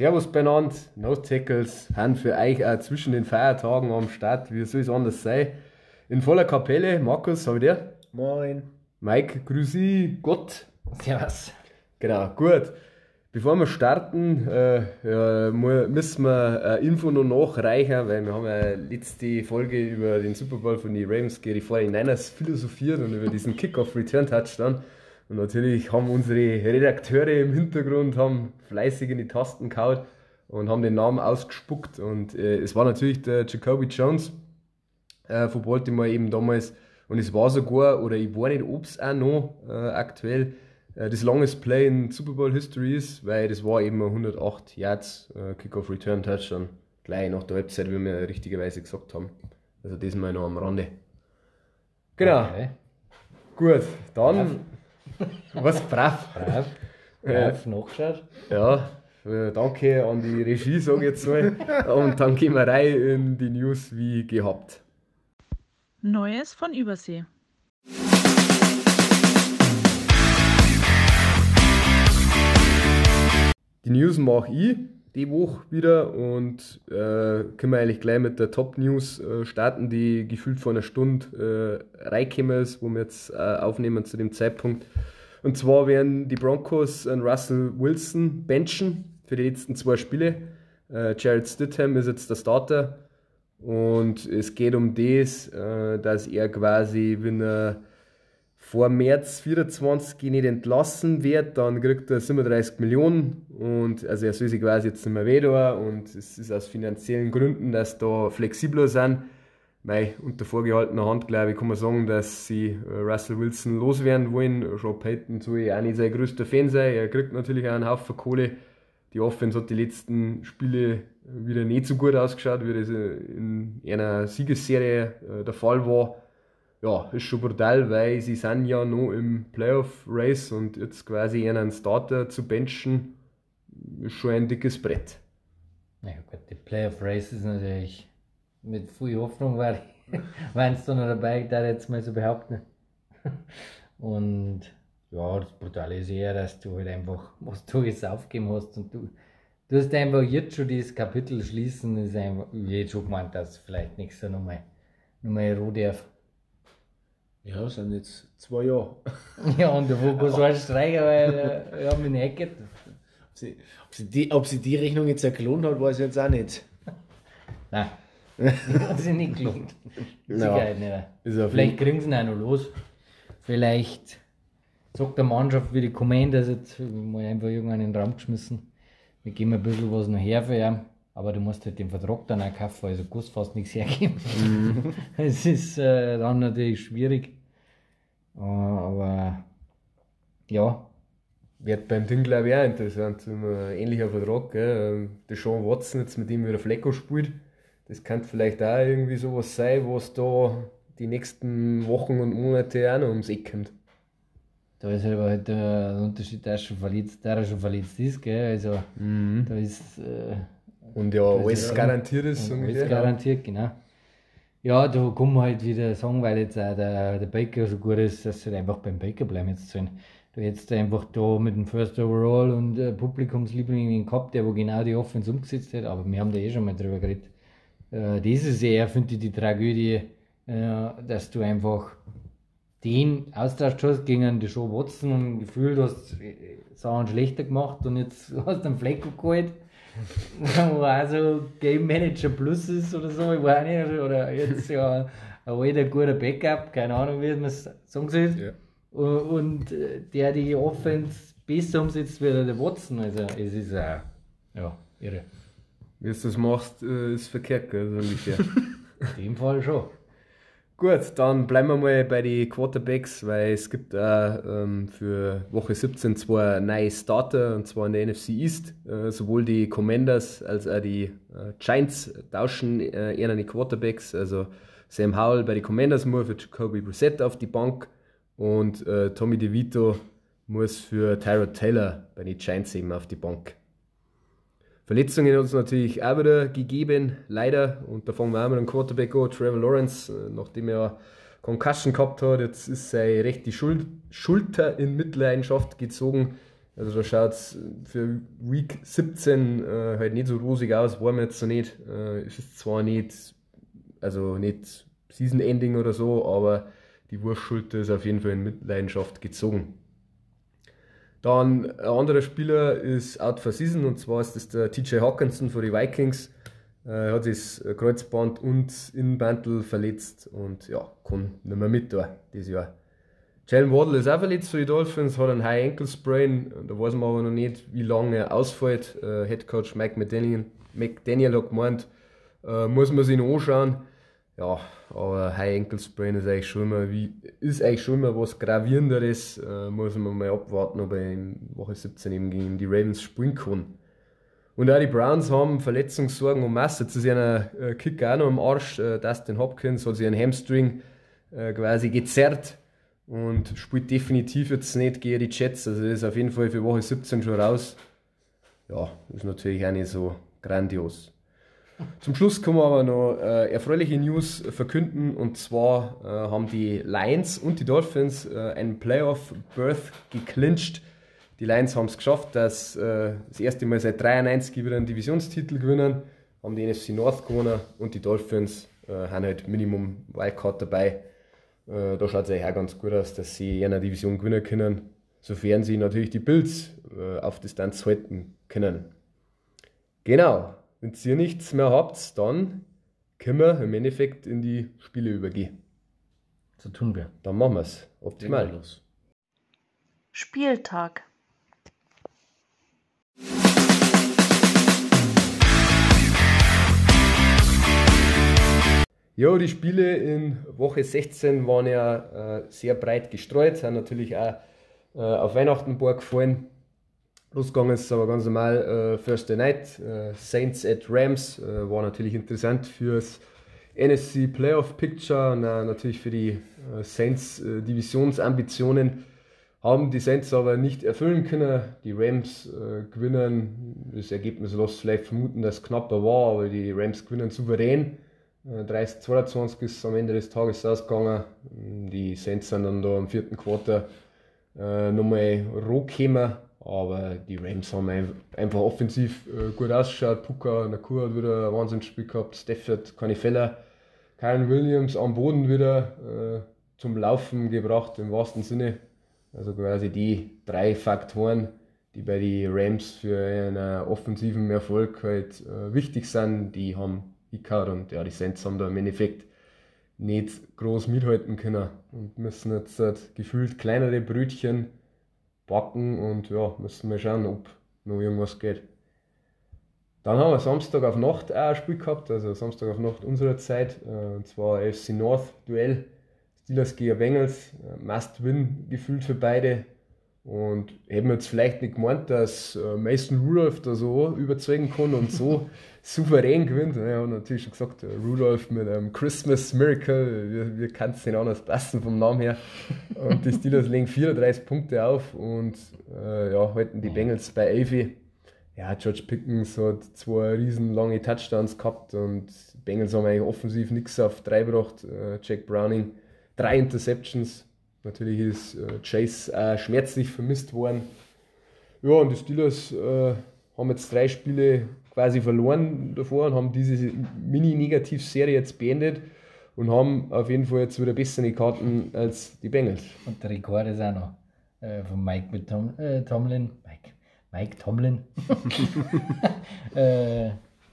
[0.00, 4.80] Servus benannt, No Tackles, haben für euch auch zwischen den Feiertagen am Start, wie soll
[4.80, 5.48] es anders sein?
[6.08, 7.92] In voller Kapelle, Markus, habe ich dir?
[8.14, 8.62] Moin.
[9.00, 10.64] Mike, grüßi, Gott.
[11.02, 11.52] Servus.
[11.98, 12.72] Genau, gut.
[13.30, 18.70] Bevor wir starten, äh, ja, müssen wir eine Info noch nachreichen, weil wir haben ja
[18.70, 23.28] letzte Folge über den Super Bowl von den Rams gegen die 49ers philosophiert und über
[23.28, 24.82] diesen Kickoff-Return-Touchdown.
[25.30, 30.02] Und natürlich haben unsere Redakteure im Hintergrund haben fleißig in die Tasten kaut
[30.48, 32.00] und haben den Namen ausgespuckt.
[32.00, 34.32] Und äh, es war natürlich der Jacoby Jones
[35.28, 36.74] äh, von Baltimore eben damals.
[37.06, 40.54] Und es war sogar, oder ich weiß nicht, ob es auch noch äh, aktuell
[40.96, 45.32] äh, das longest Play in Super Bowl History ist, weil das war eben 108 Yards
[45.36, 46.68] äh, Kickoff Return Touchdown.
[47.04, 49.30] Gleich nach der Halbzeit, wie wir richtigerweise gesagt haben.
[49.84, 50.88] Also das mal noch am Rande.
[52.16, 52.46] Genau.
[52.46, 52.70] Okay.
[53.54, 53.82] Gut,
[54.14, 54.60] dann.
[55.54, 55.80] Was?
[55.82, 56.32] Brav.
[56.34, 56.66] Brav.
[57.22, 58.22] Brav, nachgeschaut.
[58.48, 58.90] Ja,
[59.24, 61.56] äh, danke an die Regie, sage ich jetzt mal.
[61.86, 64.80] Und dann gehen wir rein in die News wie gehabt.
[66.02, 67.24] Neues von Übersee.
[73.84, 74.76] Die News mache ich
[75.14, 79.88] die Woche wieder und äh, können wir eigentlich gleich mit der Top News äh, starten,
[79.88, 84.32] die gefühlt vor einer Stunde äh, reingekommen ist, wo wir jetzt äh, aufnehmen zu dem
[84.32, 84.86] Zeitpunkt.
[85.42, 90.36] Und zwar werden die Broncos einen Russell Wilson benchen für die letzten zwei Spiele.
[90.92, 92.98] Äh, Jared Stidham ist jetzt der Starter
[93.58, 97.80] und es geht um das, äh, dass er quasi, wenn er
[98.60, 104.48] vor März 24 nicht entlassen wird, dann kriegt er 37 Millionen und also er soll
[104.48, 108.86] sich quasi jetzt nicht mehr weh und es ist aus finanziellen Gründen, dass da flexibler
[108.86, 109.22] sind.
[109.82, 114.30] Weil unter vorgehaltener Hand, glaube ich, kann man sagen, dass sie äh, Russell Wilson loswerden
[114.30, 114.76] wollen.
[114.76, 116.92] Sean Payton soll ja auch nicht sein größter Fan sein.
[116.92, 118.50] Er kriegt natürlich auch einen Haufen Kohle.
[119.14, 124.26] Die Offense hat die letzten Spiele wieder nicht so gut ausgeschaut, wie das in einer
[124.26, 126.16] Siegesserie äh, der Fall war
[126.82, 131.70] ja, ist schon brutal, weil sie sind ja noch im Playoff-Race und jetzt quasi einen
[131.70, 133.16] Starter zu benchen,
[134.02, 135.18] ist schon ein dickes Brett.
[136.02, 138.08] Na ja, gut, die Playoff-Race ist natürlich
[138.62, 139.82] mit viel Hoffnung, weil
[140.54, 142.62] wenn es da noch dabei da jetzt mal so behaupten.
[143.98, 144.62] Und
[145.10, 148.94] ja, das Brutale ist eher, dass du halt einfach, was du jetzt aufgeben hast und
[148.94, 149.10] du,
[149.68, 153.58] du hast einfach jetzt schon dieses Kapitel schließen, ist einfach, ich hätte schon gemeint, dass
[153.58, 154.62] vielleicht nächstes Jahr nochmal,
[155.22, 156.04] nochmal roh darf.
[157.44, 158.96] Ja, das sind jetzt zwei Jahre.
[159.58, 162.48] ja, und der Fokus war streicher, weil äh, ja, mit Ecke.
[163.30, 163.56] Ob sie,
[163.86, 166.62] ob, sie die, ob sie die Rechnung jetzt gelohnt hat, weiß ich jetzt auch nicht.
[167.70, 167.86] Nein.
[168.38, 169.74] hat sich nicht gelohnt.
[170.28, 170.86] Sicherheit no.
[170.86, 171.50] nicht.
[171.50, 172.68] Vielleicht kriegen sie ihn auch noch los.
[173.42, 174.20] Vielleicht
[174.94, 178.70] sagt der Mannschaft wie die Commanders jetzt mal einfach irgendwann in den Raum geschmissen.
[179.22, 180.80] Wir geben ein bisschen was noch her für ihn.
[181.14, 184.16] Aber du musst halt den Vertrag dann auch kaufen, also kannst fast nichts hergeben.
[184.38, 184.94] Mhm.
[185.16, 187.30] es ist äh, dann natürlich schwierig.
[188.36, 189.44] Uh, aber
[190.48, 190.86] ja.
[191.62, 193.26] Wird beim Ding glaube ich auch interessant.
[193.26, 194.52] Ein ähnlicher Vertrag.
[194.52, 194.94] Gell?
[194.94, 197.32] Ähm, der Sean Watson jetzt mit ihm wieder Flecko spielt.
[197.86, 200.56] Das könnte vielleicht auch irgendwie sowas sein, was da
[200.98, 203.72] die nächsten Wochen und Monate auch noch ums Eck kommt.
[204.78, 208.52] Da ist aber halt der Unterschied, der schon verletzt, der schon verletzt ist, gell?
[208.52, 209.44] Also mhm.
[209.46, 210.36] da ist äh,
[210.94, 212.50] und ja, alles garantiert ist.
[212.50, 213.70] Alles garantiert, genau.
[214.62, 217.98] Ja, da kann man halt wieder sagen, weil jetzt auch der, der Baker so gut
[217.98, 219.88] ist, dass sie halt einfach beim Baker bleiben jetzt sollen.
[220.34, 224.84] Du jetzt einfach da mit dem First Overall und äh, Publikumsliebling gehabt, der wo genau
[224.84, 227.24] die Offense umgesetzt hat, aber wir haben da eh schon mal drüber geredet.
[227.90, 230.02] Äh, das ist eher, finde ich, die Tragödie,
[230.46, 231.92] äh, dass du einfach
[232.84, 237.96] den austauscht hast gegen die Show Watson und gefühlt hast, äh, Sachen schlechter gemacht und
[237.96, 239.52] jetzt hast du einen Fleck geholt
[240.38, 245.08] wo auch so Game Manager Plus ist oder so, ich weiß nicht, oder jetzt ja
[245.44, 248.34] ein alter guter Backup, keine Ahnung, wie man es sagen soll.
[248.38, 248.52] Ja.
[248.92, 254.00] Und, äh, der die Offense besser umsetzt wie der Watson, also es ist auch,
[254.54, 255.24] ja, irre.
[256.00, 258.38] Wie du das machst, äh, ist verkehrt, also ungefähr.
[259.16, 259.84] In dem Fall schon.
[260.80, 265.74] Gut, dann bleiben wir mal bei den Quarterbacks, weil es gibt auch ähm, für Woche
[265.74, 268.72] 17 zwei neue Starter, und zwar in der NFC East.
[268.88, 274.14] Äh, sowohl die Commanders als auch die äh, Giants tauschen äh, eher die Quarterbacks.
[274.14, 274.46] Also
[274.88, 277.86] Sam Howell bei den Commanders muss für Jacoby Brissett auf die Bank
[278.38, 279.96] und äh, Tommy DeVito
[280.46, 283.54] muss für Tyrod Taylor bei den Giants eben auf die Bank.
[284.90, 287.84] Verletzungen hat es natürlich auch wieder gegeben, leider.
[287.86, 290.98] Und da fangen wir mit dem Quarterback an, Trevor Lawrence, äh, nachdem er
[291.42, 292.40] Concussion gehabt hat.
[292.40, 296.34] Jetzt ist seine rechte Schul Schulter in Mitleidenschaft gezogen.
[296.74, 301.22] Also da schaut es für Week 17 äh, halt nicht so rosig aus, war mir
[301.22, 301.78] jetzt so nicht.
[301.88, 303.14] Äh, es ist zwar nicht,
[304.00, 306.66] also nicht Season Ending oder so, aber
[307.12, 309.74] die Wurstschulter ist auf jeden Fall in Mitleidenschaft gezogen.
[311.22, 315.50] Dann ein anderer Spieler ist out for season und zwar ist das der TJ Hawkinson
[315.50, 316.30] von den Vikings.
[316.84, 322.16] Er hat sich das Kreuzband und Innenbandel verletzt und ja, kann nicht mehr mit da
[322.32, 322.74] dieses Jahr.
[323.48, 326.52] Jalen Waddle ist auch verletzt für die Dolphins, hat einen High Ankle Sprain.
[326.68, 328.96] Da weiß man aber noch nicht, wie lange er ausfällt.
[329.02, 331.88] Äh, Head Coach Mike McDaniel, McDaniel hat gemeint,
[332.46, 333.78] äh, muss man sich noch anschauen.
[334.40, 334.58] Ja,
[334.88, 339.36] aber High Ankle Sprain ist eigentlich schon mal, wie, ist eigentlich schon mal was Gravierenderes.
[339.36, 343.34] Äh, muss man mal abwarten, ob er in Woche 17 eben gegen die Ravens spielen
[343.34, 343.74] kann.
[344.56, 346.88] Und auch die Browns haben Verletzungssorgen um Masse.
[346.88, 348.78] Zu seiner äh, Kicker auch noch am Arsch.
[348.78, 350.80] Äh, Dustin Hopkins hat sich einen Hamstring
[351.32, 352.56] äh, quasi gezerrt
[353.06, 355.68] und spielt definitiv jetzt nicht gegen die Jets.
[355.68, 357.76] Also ist auf jeden Fall für Woche 17 schon raus.
[358.70, 361.12] Ja, ist natürlich auch nicht so grandios.
[362.00, 366.78] Zum Schluss können wir aber noch äh, erfreuliche News verkünden und zwar äh, haben die
[366.78, 370.82] Lions und die Dolphins äh, einen Playoff-Berth geclincht.
[371.38, 375.58] Die Lions haben es geschafft, dass äh, das erste Mal seit 93 wieder einen Divisionstitel
[375.58, 376.02] gewinnen,
[376.42, 381.02] haben die NFC North gewonnen und die Dolphins äh, haben halt Minimum Wildcard dabei.
[381.66, 384.42] Äh, da schaut es eigentlich auch ganz gut aus, dass sie in einer Division gewinnen
[384.42, 384.90] können,
[385.20, 386.70] sofern sie natürlich die Bills
[387.22, 388.86] auf Distanz halten können.
[390.02, 392.64] Genau, wenn ihr nichts mehr habt, dann
[393.18, 395.62] können wir im Endeffekt in die Spiele übergehen.
[396.56, 397.10] So tun wir.
[397.22, 397.86] Dann machen wir es.
[398.00, 398.50] Optimal.
[398.50, 398.82] Los.
[400.10, 401.04] Spieltag.
[409.16, 414.36] Ja, die Spiele in Woche 16 waren ja äh, sehr breit gestreut, sind natürlich auch
[414.94, 416.46] äh, auf Weihnachten ein paar gefallen.
[417.32, 419.78] Losgegangen ist aber ganz normal äh, Thursday Night.
[419.78, 423.20] Äh, Saints at Rams äh, war natürlich interessant fürs
[423.76, 429.04] NFC Playoff Picture und auch natürlich für die äh, Saints äh, Divisionsambitionen.
[429.62, 431.62] Haben die Saints aber nicht erfüllen können.
[431.84, 433.92] Die Rams äh, gewinnen.
[433.94, 437.98] Das Ergebnis lässt vielleicht vermuten, dass es knapper war, aber die Rams gewinnen souverän.
[438.44, 441.22] Äh, 30, 22 ist am Ende des Tages ausgegangen.
[441.44, 443.86] Die Saints sind dann da im vierten Quarter
[444.58, 446.32] äh, nochmal roh gekommen.
[446.60, 450.22] Aber die Rams haben ein- einfach offensiv äh, gut ausgeschaut.
[450.24, 452.36] Puka, Nakur hat wieder ein Wahnsinnsspiel gehabt.
[452.36, 453.58] Stafford keine Fehler.
[454.18, 455.96] Kyron Williams am Boden wieder
[456.38, 456.40] äh,
[456.76, 458.78] zum Laufen gebracht, im wahrsten Sinne.
[459.32, 461.48] Also quasi die drei Faktoren,
[461.94, 467.68] die bei den Rams für einen offensiven Erfolg halt äh, wichtig sind, die haben Icar
[467.72, 469.24] und ja, die Saints haben da im Endeffekt
[469.98, 474.66] nicht groß mithalten können und müssen jetzt halt gefühlt kleinere Brötchen
[475.50, 477.50] backen und ja, müssen wir schauen, ob
[477.84, 478.62] noch irgendwas geht.
[480.02, 483.36] Dann haben wir Samstag auf Nacht auch ein Spiel gehabt, also Samstag auf Nacht unserer
[483.36, 485.84] Zeit, äh, und zwar FC North Duell,
[486.42, 489.66] Steelers gegen Bengals, äh, Must-Win gefühlt für beide.
[490.22, 494.92] Und hätten wir jetzt vielleicht nicht gemeint, dass äh, Mason Rudolph da so überzeugen kann
[494.92, 495.48] und so
[495.82, 496.76] souverän gewinnt.
[496.76, 501.06] Er hat natürlich schon gesagt, äh, Rudolph mit einem Christmas Miracle, wir, wir kann es
[501.06, 502.36] nicht anders passen vom Namen her.
[502.96, 505.56] Und die Steelers legen 34 Punkte auf und
[505.90, 507.92] äh, ja, halten die Bengals bei 11.
[508.56, 513.70] Ja, George Pickens hat zwei riesen lange Touchdowns gehabt und die Bengals haben eigentlich offensiv
[513.70, 514.84] nichts auf drei gebracht.
[514.84, 515.92] Äh, Jack Browning,
[516.36, 517.46] drei Interceptions.
[517.82, 520.82] Natürlich ist äh, Chase auch schmerzlich vermisst worden.
[521.82, 523.14] Ja, und die Steelers äh,
[523.56, 529.00] haben jetzt drei Spiele quasi verloren davor und haben diese Mini-Negativ-Serie jetzt beendet
[529.56, 532.82] und haben auf jeden Fall jetzt wieder bessere Karten als die Bengals.
[533.06, 534.14] Und der Rekord ist auch noch
[534.60, 536.50] äh, von Mike mit Tom, äh, Tomlin.
[536.66, 536.90] Mike,
[537.32, 538.00] Mike Tomlin.
[539.74, 540.30] äh,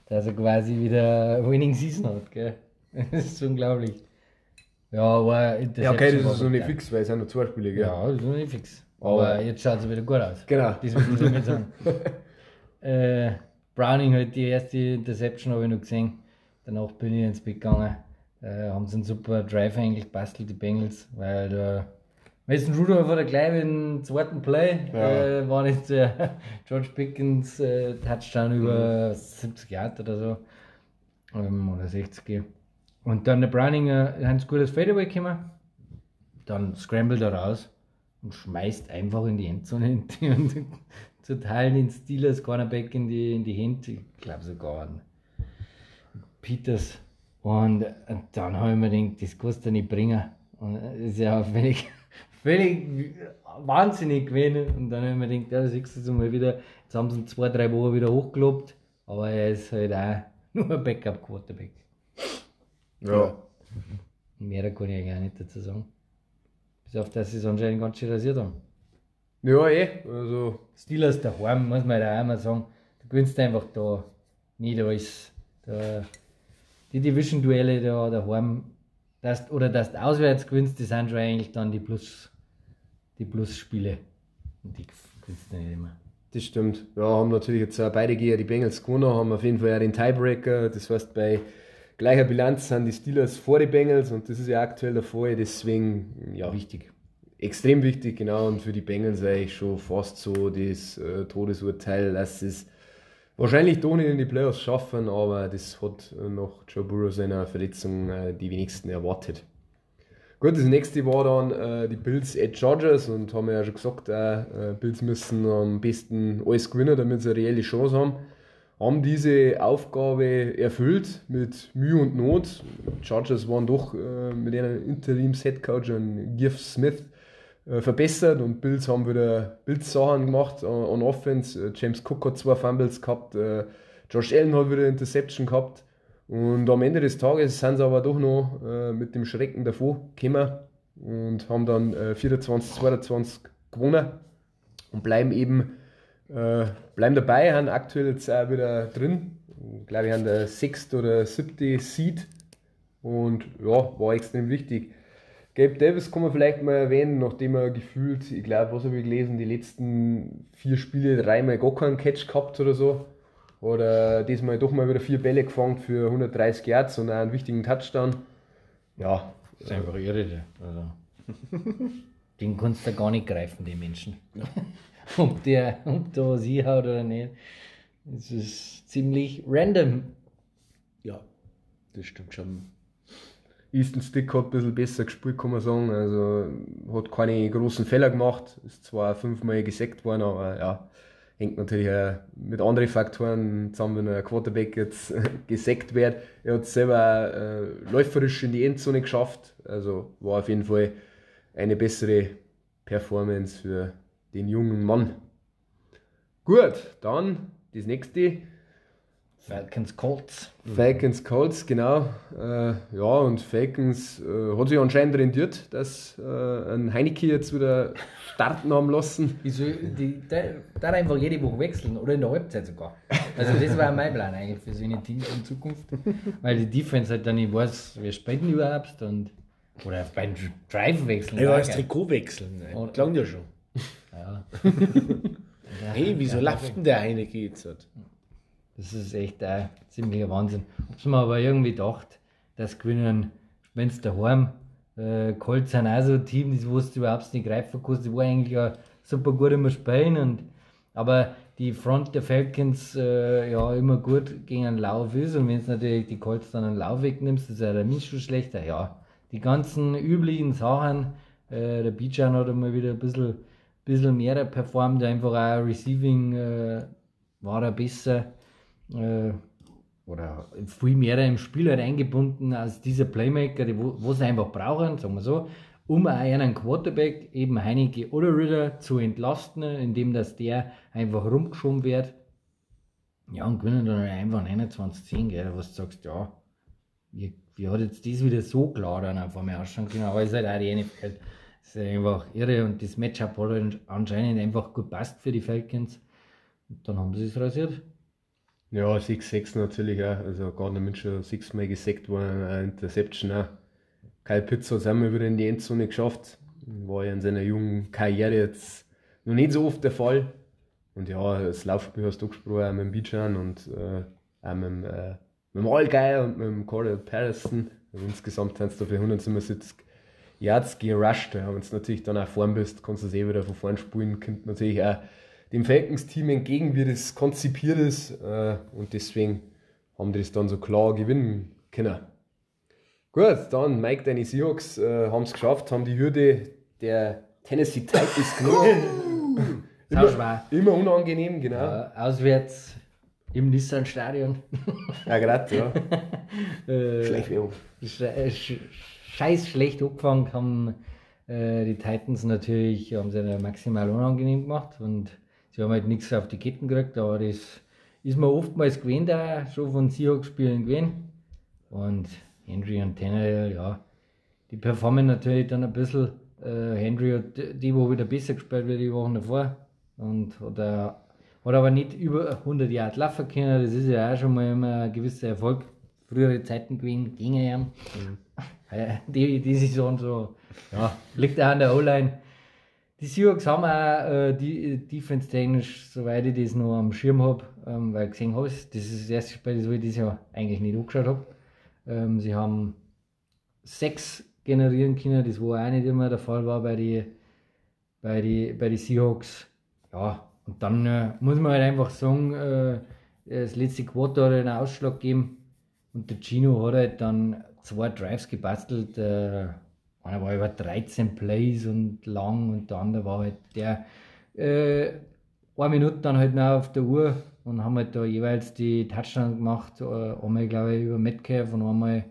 [0.08, 2.54] dass er quasi wieder Winning Season hat, gell?
[3.10, 3.94] Das ist unglaublich.
[4.90, 7.46] Ja, aber Ja, okay, das war ist noch nicht fix, weil es sind nur zwei
[7.46, 7.82] Spiele, gell?
[7.86, 8.84] Ja, das ist noch nicht fix.
[9.00, 10.44] Aber, Aber- jetzt schaut es wieder gut aus.
[10.46, 10.74] Genau.
[10.82, 11.66] Das will ich damit sagen.
[12.80, 13.32] äh,
[13.74, 16.18] Browning hat die erste Interception habe ich noch gesehen.
[16.64, 17.96] Danach bin ich ins Bett gegangen.
[18.42, 21.86] Äh, haben sie einen super Drive eigentlich gebastelt, die Bengals, weil der
[22.46, 25.40] Mason Rudolph hat ja gleich im zweiten Play, Ja.
[25.40, 30.36] äh, war nicht der George Pickens äh, Touchdown über 70 Yard oder so.
[31.34, 32.42] Ähm, oder 60.
[33.04, 35.50] Und dann der Browning äh, ein gutes Fadeaway gekommen.
[36.44, 37.70] Dann scrambled er raus
[38.22, 40.66] und schmeißt einfach in die Endzone und
[41.22, 43.92] zu Teilen den Steelers Cornerback in die, in die Hände.
[43.92, 45.00] Ich glaube sogar an
[46.40, 46.98] Peters.
[47.42, 50.22] Und, und dann habe ich mir gedacht, das kannst du nicht bringen.
[50.58, 51.88] Und das ist ja völlig,
[52.42, 53.14] völlig
[53.64, 54.74] wahnsinnig gewesen.
[54.76, 57.26] Und dann habe ich mir gedacht, ja, siehst du mal wieder, jetzt haben sie ihn
[57.26, 58.74] zwei, drei Wochen wieder hochgelobt,
[59.06, 60.22] aber er ist halt auch
[60.54, 61.72] nur ein Backup-Quarterback.
[63.00, 63.36] Ja.
[64.38, 65.84] Mehr kann ich eigentlich auch nicht dazu sagen.
[66.84, 68.54] Bis auf das sie es anscheinend ganz schön rasiert haben.
[69.42, 70.02] Ja, eh.
[70.08, 72.64] Also, Steelers daheim, muss man da auch mal sagen.
[73.02, 74.04] Du gewinnst einfach da
[74.58, 75.32] nicht alles.
[75.64, 76.04] Da,
[76.92, 78.64] die Division-Duelle da daheim,
[79.20, 82.30] dass, oder dass du auswärts gewinnst, die sind schon eigentlich dann die Plus,
[83.18, 83.98] die Plus-Spiele.
[84.64, 84.86] Und die
[85.20, 85.90] gewinnst du nicht immer.
[86.32, 86.86] das stimmt.
[86.96, 89.92] Ja, haben natürlich jetzt beide gegen die Bengals gewonnen, haben auf jeden Fall auch den
[89.92, 90.70] Tiebreaker.
[90.70, 91.40] Das heißt, bei
[91.98, 95.36] gleicher Bilanz sind die Steelers vor die Bengals und das ist ja aktuell der Fall.
[95.36, 96.92] Deswegen, ja, Wichtig.
[97.38, 98.48] extrem wichtig, genau.
[98.48, 102.66] Und für die Bengals eigentlich schon fast so das äh, Todesurteil, dass sie es
[103.36, 107.46] wahrscheinlich doch nicht in die Playoffs schaffen, aber das hat äh, nach Joe Burrow seiner
[107.46, 109.44] Verletzung äh, die wenigsten erwartet.
[110.40, 111.50] Gut, das nächste war dann
[111.84, 115.80] äh, die Bills at Chargers und haben ja schon gesagt, äh, äh, Bills müssen am
[115.80, 118.12] besten alles gewinnen, damit sie eine reelle Chance haben.
[118.80, 122.62] Haben diese Aufgabe erfüllt mit Mühe und Not.
[123.02, 125.90] Chargers waren doch äh, mit einem Interims-Headcoach,
[126.36, 127.02] Giff Smith,
[127.66, 131.66] äh, verbessert und Bills haben wieder Bills-Sachen gemacht äh, on Offense.
[131.66, 133.64] Äh, James Cook hat zwei Fumbles gehabt, äh,
[134.10, 135.84] Josh Allen hat wieder Interception gehabt.
[136.28, 140.00] Und am Ende des Tages sind sie aber doch noch äh, mit dem Schrecken davor
[140.14, 140.50] gekommen
[140.96, 144.06] und haben dann äh, 24, 22 gewonnen
[144.92, 145.77] und bleiben eben
[146.28, 149.38] äh, bleiben dabei, haben aktuell jetzt auch wieder drin.
[149.80, 152.26] Ich glaube, wir haben der sechste oder siebte Seed
[153.02, 154.92] und ja, war extrem wichtig.
[155.54, 159.02] Gabe Davis kann man vielleicht mal erwähnen, nachdem er gefühlt, ich glaube, was habe ich
[159.04, 163.06] gelesen, die letzten vier Spiele dreimal gar keinen Catch gehabt oder so.
[163.60, 167.64] Oder diesmal doch mal wieder vier Bälle gefangen für 130 Yards und auch einen wichtigen
[167.64, 168.14] Touchdown.
[168.98, 170.44] Ja, Das ist einfach irre.
[170.60, 170.84] Also.
[172.40, 174.16] Den kannst du gar nicht greifen, den Menschen.
[175.16, 177.30] ob der, ob der was haut oder nicht.
[178.04, 180.04] Das ist ziemlich random.
[181.02, 181.20] Ja,
[181.92, 182.66] das stimmt schon.
[183.72, 185.90] Easton Stick hat ein bisschen besser gespielt, kann man sagen.
[185.90, 186.46] Also
[186.92, 188.58] hat keine großen Fehler gemacht.
[188.64, 190.88] Ist zwar fünfmal gesackt worden, aber ja,
[191.38, 195.12] hängt natürlich auch mit anderen Faktoren zusammen, wenn ein Quarterback jetzt
[195.46, 196.16] gesackt wird.
[196.44, 199.54] Er hat selber äh, läuferisch in die Endzone geschafft.
[199.64, 200.92] Also war auf jeden Fall
[201.54, 202.30] eine bessere
[202.86, 203.92] Performance für
[204.34, 205.16] den jungen Mann.
[206.44, 208.38] Gut, dann das nächste.
[209.36, 210.52] Falcons Colts.
[210.76, 212.06] Falcons Colts, genau.
[212.38, 217.94] Äh, ja, und Falcons äh, hat sich anscheinend rendiert, dass äh, ein Heineke jetzt wieder
[218.34, 219.40] starten haben lassen.
[219.42, 222.94] Wieso, die, der, der einfach jede Woche wechseln oder in der Halbzeit sogar.
[223.38, 225.86] Also das war mein Plan eigentlich für so eine Teams in Zukunft.
[226.42, 229.30] Weil die Defense halt dann nicht weiß, wer spielt überhaupt und
[229.84, 230.34] oder beim
[230.68, 231.38] Drive wechseln.
[231.38, 231.70] Ja, das.
[231.70, 232.58] Trikot wechseln.
[232.58, 232.90] Ne?
[232.92, 233.42] Klang ja schon.
[234.18, 234.44] Ja.
[235.92, 237.66] Hey, wieso läuft denn der jetzt?
[237.66, 237.86] halt?
[238.76, 240.64] Das ist echt ein ziemlicher Wahnsinn.
[240.90, 242.18] Hab's mir aber irgendwie gedacht,
[242.56, 243.30] dass gewinnen,
[243.74, 244.48] wenn es daheim,
[244.96, 248.24] äh, Colts sind auch so ein Team, das du überhaupt nicht greifen kannst, die war
[248.24, 248.72] eigentlich auch
[249.02, 250.42] super gut immer spielen und
[250.94, 255.58] aber die Front der Falcons äh, ja immer gut gegen einen Lauf ist und wenn
[255.58, 258.64] es natürlich die Colts dann einen Lauf wegnimmst, ist ja der Mist schon schlechter.
[258.64, 258.96] Ja,
[259.32, 261.14] die ganzen üblichen Sachen,
[261.50, 263.36] äh, der Bijan hat einmal wieder ein bisschen,
[263.88, 266.86] bisschen mehr performt, einfach auch Receiving äh,
[267.40, 268.32] war er besser
[268.94, 269.32] äh,
[270.06, 274.98] oder viel mehr im Spiel halt eingebunden als diese Playmaker, die wo sie einfach brauchen,
[274.98, 275.48] sagen wir so,
[275.86, 281.82] um auch einen Quarterback, eben Heineke oder Ritter, zu entlasten, indem dass der einfach rumgeschoben
[281.82, 282.14] wird.
[283.32, 286.32] Ja, und gewinnen dann halt einfach 29-10, gell, was du sagst, ja,
[287.12, 290.34] wie, wie hat jetzt das wieder so klar dann auf einmal ausschauen können, aber ist
[290.34, 291.16] halt auch die NFL.
[291.68, 296.00] Das ist einfach irre und das Matchup hat anscheinend einfach gut passt für die Falcons.
[296.70, 297.82] Und dann haben sie es rasiert.
[298.70, 300.16] Ja, 6-6 natürlich auch.
[300.16, 303.48] Also Gardner Minshew sechsmal gesackt worden, eine Interception auch.
[304.24, 306.38] Kyle Pitts hat es einmal wieder in die Endzone geschafft.
[306.64, 308.86] War ja in seiner jungen Karriere jetzt
[309.26, 310.32] noch nicht so oft der Fall.
[310.94, 314.04] Und ja, das Laufspiel hast du angesprochen, auch mit dem Bijan und äh,
[314.40, 315.16] auch mit dem, äh,
[315.52, 317.70] mit dem Allgeier und mit dem Cordell Patterson.
[317.92, 319.86] Also insgesamt haben sie da für 177
[320.38, 321.34] Yards gerusht.
[321.34, 323.76] Ja, wenn du natürlich dann auch vorn bist, kannst du es eh wieder von vorn
[323.76, 324.20] spielen.
[324.20, 324.98] Kommt natürlich auch
[325.52, 328.10] dem Falcons-Team entgegen, wie das konzipiert ist.
[328.22, 329.42] Äh, und deswegen
[329.98, 331.98] haben die das dann so klar gewinnen können.
[333.12, 338.36] Gut, dann Mike, deine Seahawks äh, haben es geschafft, haben die Hürde der Tennessee Titans
[338.36, 339.64] genommen.
[339.90, 340.44] Sau schwer.
[340.50, 341.56] Immer unangenehm, genau.
[341.56, 342.74] Äh, auswärts
[343.32, 344.42] im Nissan-Stadion.
[345.06, 345.72] Ja, gerade, ja.
[346.68, 347.52] Äh, Schlecht Werbung.
[347.82, 348.60] sch äh, sch
[349.18, 350.74] scheiß schlecht angefangen, haben
[351.28, 355.10] Äh, die Titans natürlich haben sie ja maximal unangenehm gemacht und
[355.50, 357.60] sie haben halt nichts auf die Ketten gekriegt, aber das
[358.02, 360.94] ist mir oftmals gewöhnt, auch schon von Seahawks-Spielen gewöhnt.
[361.68, 362.08] Und
[362.46, 363.84] Henry und Tannehill, ja,
[364.50, 366.12] die performen natürlich dann ein bisschen.
[366.42, 369.56] Äh, Henry hat die Woche wieder besser gespielt wie die Wochen davor
[369.98, 370.88] und hat, äh,
[371.44, 373.62] hat aber nicht über 100 Jahre laufen können.
[373.62, 375.64] Das ist ja auch schon mal immer ein gewisser Erfolg.
[376.06, 377.60] Frühere Zeiten gewesen gegen ihn.
[377.60, 378.27] Mhm.
[379.06, 380.34] Die, die Saison so,
[380.72, 382.18] ja, liegt auch an der O-Line.
[383.00, 387.94] Die Seahawks haben auch äh, die defense-technisch, soweit ich das noch am Schirm habe, ähm,
[387.94, 390.76] weil ich gesehen habe, das ist das erste Spiel, das ich dieses Jahr eigentlich nicht
[390.76, 391.26] angeschaut habe.
[391.86, 392.74] Ähm, sie haben
[393.62, 397.06] sechs generieren können, das war auch nicht immer der Fall war bei den
[398.02, 399.46] bei die, bei die Seahawks.
[399.92, 402.80] Ja, und dann äh, muss man halt einfach sagen, äh,
[403.26, 405.38] das letzte Quartal hat einen Ausschlag gegeben
[405.92, 408.98] und der Gino hat halt dann zwei Drives gebastelt.
[408.98, 409.48] Äh,
[410.02, 413.84] einer war über 13 Plays und lang und der andere war halt der
[414.34, 414.92] äh,
[415.56, 419.36] eine Minute dann halt noch auf der Uhr und haben halt da jeweils die Touchdown
[419.36, 419.80] gemacht.
[419.80, 422.04] Äh, einmal, glaube ich, über Metcalf und einmal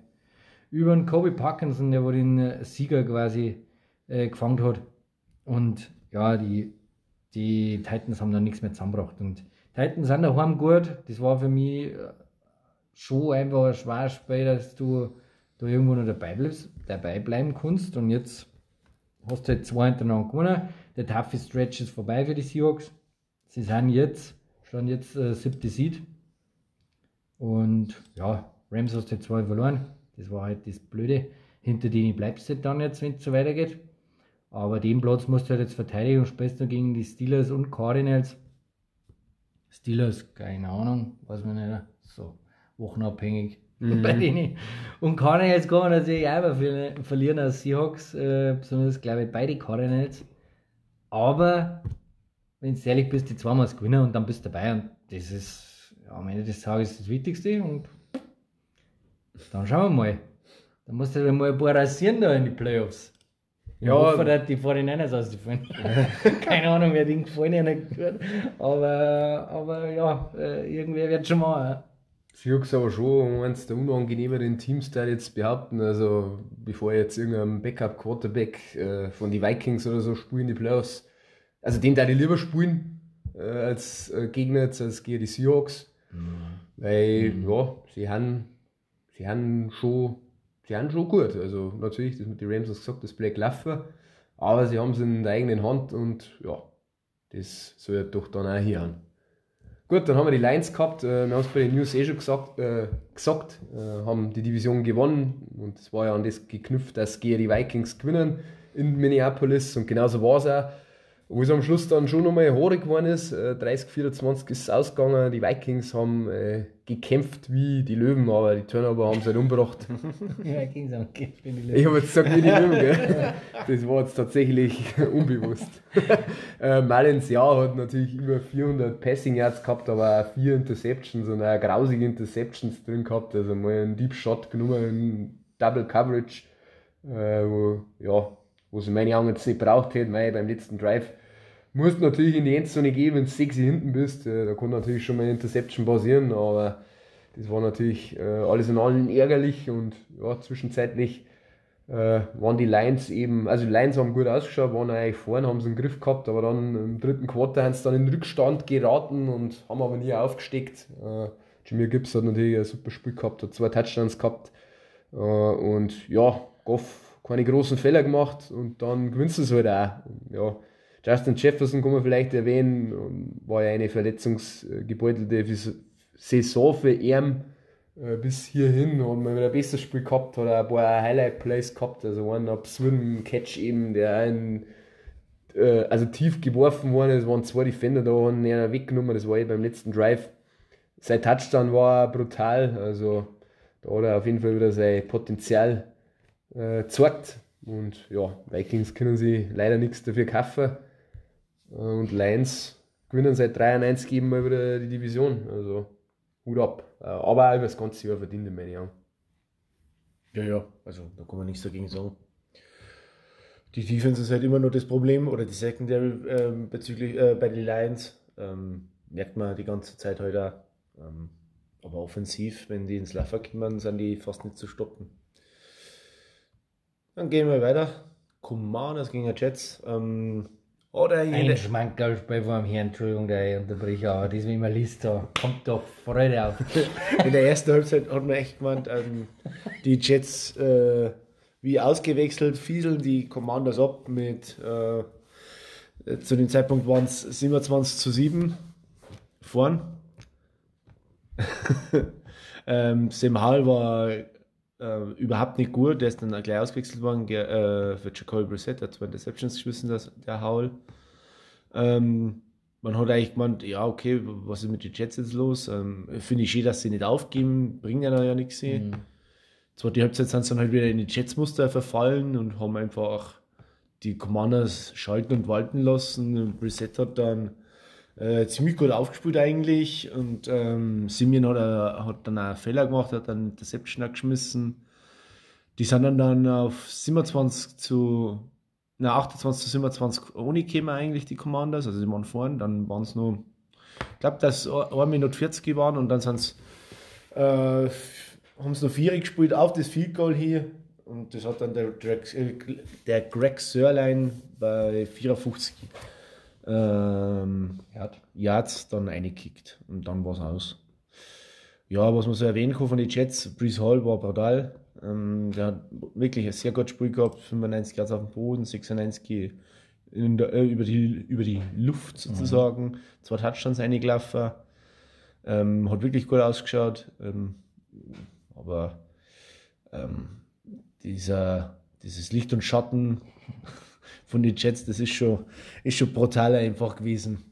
[0.70, 3.63] über den Kobe Parkinson, der wo den Sieger quasi
[4.08, 4.82] äh, gefangen hat.
[5.46, 6.74] Und ja, die,
[7.34, 9.20] die Titans haben dann nichts mehr zusammengebracht.
[9.20, 10.98] Und Titans sind daheim gut.
[11.08, 11.98] Das war für mich äh,
[12.94, 15.16] schon einfach ein schweres Spiel, dass du
[15.58, 17.98] da irgendwo noch dabei, bleibst, dabei bleiben kannst.
[17.98, 18.48] Und jetzt
[19.30, 20.70] hast du halt zwei hintereinander gewonnen.
[20.96, 22.92] Der toughe Stretch ist vorbei für die Seahawks.
[23.48, 26.02] Sie sind jetzt, schon jetzt äh, siebte Seed.
[27.38, 29.86] Und ja, Rams hast du halt zwei verloren.
[30.16, 31.28] Das war halt das Blöde.
[31.62, 33.80] Hinter denen bleibst du halt dann jetzt, wenn es so weitergeht.
[34.50, 37.70] Aber den Platz musst du halt jetzt verteidigen und spielst dann gegen die Steelers und
[37.70, 38.38] Cardinals.
[39.70, 41.84] Steelers, keine Ahnung, weiß man nicht.
[42.02, 42.40] So,
[42.78, 43.60] wochenabhängig
[43.98, 44.01] mhm.
[44.01, 44.57] bei denen.
[45.00, 46.55] Und kann man natürlich auch
[47.03, 50.25] verlieren als Seahawks, äh, besonders glaube ich beide Cardinals.
[51.09, 51.83] Aber
[52.59, 55.96] wenn du ehrlich bist, die zweimal gewinnen und dann bist du dabei und das ist
[56.03, 57.87] ja, am Ende des Tages das Wichtigste und
[59.51, 60.18] dann schauen wir mal.
[60.85, 63.13] Dann musst du dann mal ein paar rasieren da in die Playoffs.
[63.79, 65.68] Ja, ich hoffe, dass die 49ers ausfallen.
[66.42, 68.16] Keine Ahnung, wer den gefallen hat.
[68.57, 71.83] Aber, aber ja, äh, irgendwer wird schon mal.
[72.38, 75.82] Seahawks aber schon eines der unangenehmeren Teams, da jetzt behaupten.
[75.82, 81.08] Also, bevor jetzt irgendein Backup-Quarterback äh, von den Vikings oder so spielen, die Playoffs.
[81.62, 83.02] Also, den da die lieber spielen
[83.34, 85.92] äh, als äh, Gegner, jetzt als gegen die Seahawks.
[86.12, 86.38] Mhm.
[86.78, 87.50] Weil, mhm.
[87.50, 88.46] ja, sie haben
[89.18, 90.18] sie haben schon,
[90.68, 91.36] sie haben schon gut.
[91.36, 93.86] Also natürlich, das mit den Rams hast gesagt, das Black Laffer,
[94.38, 96.62] aber sie haben es in der eigenen Hand und ja,
[97.32, 99.02] das soll doch dann auch hier an.
[99.90, 101.06] Gut, dann haben wir die Lions gehabt.
[101.06, 104.42] Äh, wir haben es bei den News eh schon gesagt, äh, gesagt äh, haben die
[104.42, 108.40] Division gewonnen und es war ja an das geknüpft, dass gegen die Vikings gewinnen
[108.74, 110.70] in Minneapolis und genauso war es auch.
[111.30, 114.70] Wo es am Schluss dann schon nochmal horig geworden ist, äh, 30, 24 ist es
[114.70, 115.32] ausgegangen.
[115.32, 119.86] Die Vikings haben äh, gekämpft wie die Löwen, aber die Turnover haben sie halt umgebracht.
[120.44, 121.76] die Vikings haben gekämpft wie die Löwen.
[121.76, 123.34] Ich habe jetzt gesagt wie die Löwen, gell?
[123.68, 125.70] Das war jetzt tatsächlich unbewusst.
[126.62, 131.44] äh, Malins Jahr hat natürlich über 400 Passing Yards gehabt, aber auch vier Interceptions und
[131.44, 133.36] auch grausige Interceptions drin gehabt.
[133.36, 136.44] Also mal einen Deep Shot genommen, Double Coverage,
[137.04, 138.32] äh, wo, ja,
[138.72, 141.12] wo sie meine Augen jetzt nicht braucht hätte, weil beim letzten Drive
[141.77, 144.25] musst natürlich in die Endzone gehen, wenn du sexy hinten bist.
[144.25, 146.79] Da kann natürlich schon mal eine Interception passieren, aber
[147.35, 151.25] das war natürlich äh, alles in allem ärgerlich und ja, zwischenzeitlich
[151.87, 155.61] äh, waren die Lions eben, also die Lions haben gut ausgeschaut, waren eigentlich vorne, haben
[155.61, 159.29] sie einen Griff gehabt, aber dann im dritten Quarter haben sie dann in Rückstand geraten
[159.29, 160.87] und haben aber nie aufgesteckt.
[161.01, 161.29] Äh,
[161.66, 164.51] Jameer Gibbs hat natürlich ein super Spiel gehabt, hat zwei Touchdowns gehabt
[165.13, 169.92] äh, und ja, Goff keine großen Fehler gemacht und dann gewinnst du es halt auch.
[170.31, 170.55] Ja,
[171.07, 175.46] Justin Jefferson kann man vielleicht erwähnen, war ja eine verletzungsgebeutelte
[176.17, 177.46] Saison für ihn
[177.96, 182.03] äh, bis hierhin und man wieder ein besseres Spiel gehabt, hat ein paar Highlight-Plays gehabt,
[182.03, 184.65] also einen absurden Catch eben, der einen
[185.55, 189.37] äh, also tief geworfen worden ist, waren zwei Defender da, haben ihn weggenommen, das war
[189.37, 190.29] eh beim letzten Drive.
[191.00, 193.27] Sein Touchdown war brutal, also
[193.81, 195.85] da hat er auf jeden Fall wieder sein Potenzial
[196.53, 197.39] äh, gezeigt.
[197.65, 200.75] Und ja, Vikings können sie leider nichts dafür kaufen.
[201.70, 205.50] Und Lions gewinnen seit 93 eben mal wieder die Division.
[205.50, 205.86] Also
[206.46, 206.84] Hut ab.
[207.00, 208.77] Äh, aber auch über das ganze Jahr verdient, meine ich.
[210.34, 212.16] Ja, ja, also da kann man nichts dagegen sagen.
[213.75, 217.50] Die Defense ist halt immer noch das Problem oder die Secondary ähm, bezüglich äh, bei
[217.50, 218.20] den Lions.
[218.38, 221.06] Ähm, merkt man die ganze Zeit heute halt auch.
[221.06, 221.30] Ähm,
[221.84, 225.10] aber offensiv, wenn die ins Laffer kommen, sind die fast nicht zu stoppen.
[227.16, 228.06] Dann gehen wir weiter.
[228.42, 229.82] Commanders gegen die Jets.
[229.86, 230.50] Ähm,
[230.92, 234.74] oder Ein jede, Schmankerlspiel vor dem Herrn, Entschuldigung, der ich unterbreche, aber das, wie man
[234.74, 236.56] liest, da kommt doch Freude auf.
[237.26, 239.28] in der ersten Halbzeit hat man echt gemeint, ähm,
[239.86, 241.12] die Jets äh,
[241.62, 245.04] wie ausgewechselt, fieseln die Commanders ab mit äh,
[246.22, 248.58] zu dem Zeitpunkt waren es 27 zu 7
[249.42, 249.82] vorn.
[252.68, 254.12] ähm, Sam Hall war
[254.79, 258.90] äh, überhaupt nicht gut, der ist dann gleich ausgewechselt worden äh, für Jacoby Brissett, der
[258.90, 260.72] hat zwei Interceptions geschmissen, das, der Howell.
[261.74, 262.42] Ähm,
[262.81, 265.68] man hat eigentlich gemeint, ja, okay, was ist mit den Jets jetzt los?
[265.68, 268.61] Ähm, Finde ich schön, dass sie nicht aufgeben, bringen ja noch ja nichts.
[268.61, 268.92] Mhm.
[269.75, 273.42] Zweite Halbzeit sind sie dann halt wieder in die Jets-Muster verfallen und haben einfach
[274.03, 276.37] die Commanders schalten und walten lassen.
[276.37, 277.51] Und Brissett hat dann
[278.18, 283.12] äh, ziemlich gut aufgespielt eigentlich und ähm, Simeon hat, äh, hat dann einen Fehler gemacht,
[283.12, 284.84] hat dann Interception geschmissen.
[285.80, 288.40] Die sind dann, dann auf 27 zu,
[288.98, 293.03] na 28 zu 27 ohne gekommen eigentlich, die Commanders, also die waren vorne, dann waren
[293.03, 293.38] es nur,
[294.14, 296.56] ich glaube, dass 1 Minute 40 waren und dann sind es,
[297.36, 297.90] äh,
[298.60, 300.66] haben sie noch 4 gespielt auf das Field Goal hier
[301.06, 302.56] und das hat dann der, Greg- äh,
[303.06, 305.75] der Greg Sörlein bei 54
[306.68, 307.80] ähm.
[308.34, 310.84] Yards dann reingekickt und dann war es aus.
[311.90, 314.75] Ja, was man so erwähnen kann von den Jets, Brees Hall war brutal.
[315.01, 319.53] Ähm, der hat wirklich ein sehr gutes Spiel gehabt, 95 Yards auf dem Boden, 96
[320.12, 324.51] in der, äh, über, die, über die Luft sozusagen, zwei Touchdowns eingelaufen.
[325.46, 327.12] Ähm, hat wirklich gut ausgeschaut.
[327.22, 327.56] Ähm,
[328.56, 329.00] aber
[329.92, 330.42] ähm,
[331.03, 333.22] dieser, dieses Licht und Schatten
[334.27, 335.46] von den Jets, das ist schon,
[335.83, 337.44] ist schon brutal einfach gewesen.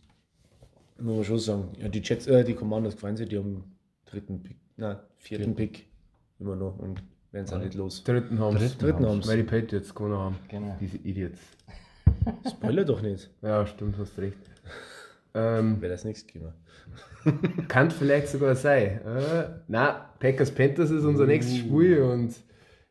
[0.99, 1.69] Muss man schon sagen.
[1.81, 3.63] Ja, die Jets, äh, die Commanders gefallen sich, die haben
[4.05, 5.87] dritten Pick, nein, vierten Pick
[6.39, 8.03] immer noch und werden es auch nicht los.
[8.03, 8.69] Dritten haben sie.
[8.77, 9.27] Dritten haben's.
[9.27, 10.35] Weil die Patriots gewonnen haben.
[10.47, 10.77] Genau.
[10.79, 11.39] Diese Idiots.
[12.49, 13.29] Spoiler doch nicht.
[13.41, 14.37] Ja, stimmt, hast recht.
[15.37, 16.53] Ähm, Wäre das nichts gegeben.
[17.67, 19.01] kann vielleicht sogar sein.
[19.05, 22.33] Äh, na, Packers Panthers ist unser nächstes Spiel und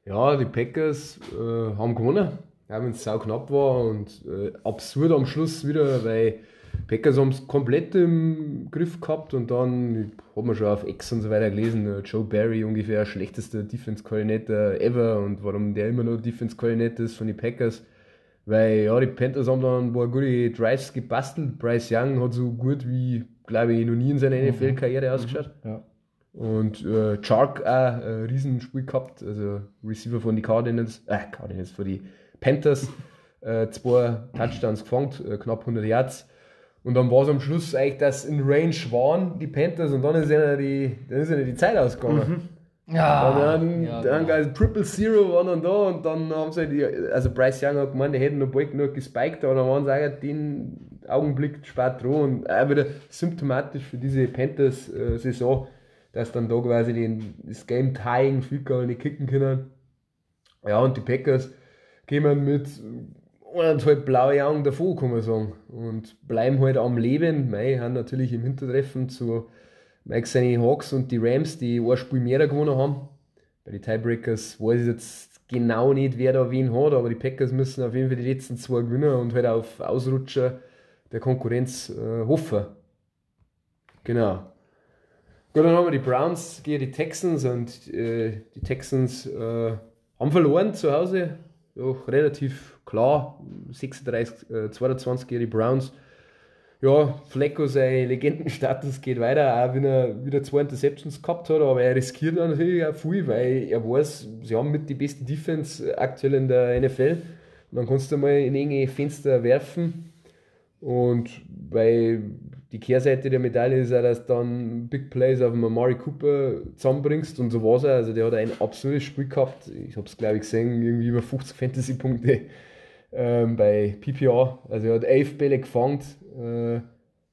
[0.04, 5.12] ja, die Packers äh, haben gewonnen, auch wenn es sau knapp war und äh, absurd
[5.12, 6.40] am Schluss wieder, weil
[6.88, 11.22] Packers haben es komplett im Griff gehabt und dann hat man schon auf X und
[11.22, 16.04] so weiter gelesen, äh, Joe Barry ungefähr schlechtester Defense Coordinator ever und warum der immer
[16.04, 17.84] noch Defense Coordinator ist von den Packers.
[18.46, 21.58] Weil ja, die Panthers haben dann ein paar gute Drives gebastelt.
[21.58, 25.50] Bryce Young hat so gut wie, glaube ich, noch nie in seiner NFL-Karriere ausgeschaut.
[25.64, 25.82] Ja.
[26.34, 31.86] Und äh, Chark auch ein Riesenspiel gehabt, also Receiver von die Cardinals, äh, Cardinals, von
[31.86, 32.02] die
[32.44, 32.88] Panthers,
[33.40, 36.28] äh, zwei Touchdowns gefangen, äh, knapp 100 Yards.
[36.82, 40.14] Und dann war es am Schluss eigentlich, dass in Range waren die Panthers und dann
[40.16, 42.50] ist ihnen die, dann ist ihnen die Zeit ausgegangen.
[42.86, 44.42] Ja, Und dann, ja, dann genau.
[44.42, 47.92] gab's Triple Zero war dann da und dann haben sie die, also Bryce Young hat
[47.92, 52.02] gemeint, er hätte noch bald genug gespiked, aber dann waren sie auch den Augenblick spät
[52.02, 55.66] dran und auch wieder symptomatisch für diese Panthers-Saison,
[56.12, 59.70] dass dann da quasi den, das Game Tying Field Goal nicht kicken können.
[60.66, 61.50] Ja, und die Packers
[62.08, 62.68] kommen mit
[63.54, 65.52] eineinhalb blaue Augen davor, kann man sagen.
[65.68, 67.50] Und bleiben halt am Leben.
[67.50, 69.48] Mei, haben natürlich im Hintertreffen zu
[70.04, 73.08] Mike seine Hawks und die Rams, die ein Spiel mehr gewonnen haben.
[73.64, 77.52] Bei den Tiebreakers weiß ich jetzt genau nicht, wer da wen hat, aber die Packers
[77.52, 80.60] müssen auf jeden Fall die letzten zwei gewinnen und halt auf Ausrutscher
[81.12, 82.66] der Konkurrenz äh, hoffen.
[84.02, 84.52] Genau.
[85.54, 89.76] Gut, dann haben wir die Browns gegen die Texans und äh, die Texans äh,
[90.18, 91.38] haben verloren zu Hause.
[91.74, 93.40] Doch relativ klar.
[93.70, 95.92] 36, äh, 22 gegen Browns.
[96.80, 101.82] Ja, Flecko, sein Legendenstatus geht weiter, auch wenn er wieder zwei Interceptions gehabt hat, aber
[101.82, 106.34] er riskiert natürlich auch viel, weil er weiß, sie haben mit die beste Defense aktuell
[106.34, 107.22] in der NFL.
[107.70, 110.12] Und dann kannst du mal in enge Fenster werfen.
[110.80, 112.20] Und bei
[112.74, 116.54] die Kehrseite der Medaille ist auch, dass du dann Big Plays auf dem Amari Cooper
[116.74, 117.84] zusammenbringst und so war es.
[117.84, 119.68] Also der hat ein absolutes Spiel gehabt.
[119.88, 122.40] Ich habe es glaube ich gesehen, irgendwie über 50 Fantasy-Punkte
[123.12, 124.58] ähm, bei PPR.
[124.68, 126.00] Also er hat 11 Bälle gefangen,
[126.36, 126.80] äh,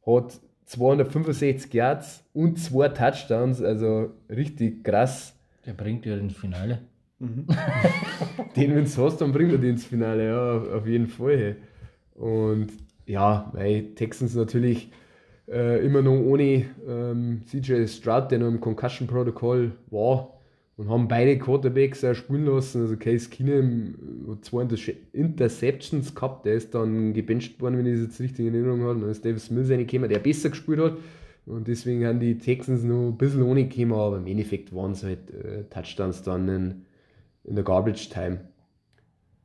[0.07, 5.35] hat 265 Yards und zwei Touchdowns, also richtig krass.
[5.65, 6.81] Der bringt ja ins Finale.
[7.19, 11.55] Den, wenn du hast, dann bringt er den ins Finale, ja, auf- jeden Fall.
[12.15, 12.67] Und
[13.07, 14.91] ja, weil Texans natürlich
[15.51, 20.33] äh, immer noch ohne ähm, CJ Stroud, der noch im Concussion-Protokoll war,
[20.77, 22.81] und haben beide Quarterbacks auch spielen lassen.
[22.81, 23.93] Also Case Keenum
[24.29, 24.77] hat zwei Inter
[25.13, 28.99] Interceptions gehabt, der ist dann gebencht worden, wenn ich das jetzt richtig in Erinnerung habe.
[28.99, 30.97] Dann ist Davis Mills reingekommen, der besser gespielt hat.
[31.45, 35.03] Und deswegen haben die Texans noch ein bisschen ohne gekommen, aber im Endeffekt waren es
[35.03, 36.85] halt äh, Touchdowns dann in,
[37.43, 38.41] in der Garbage Time.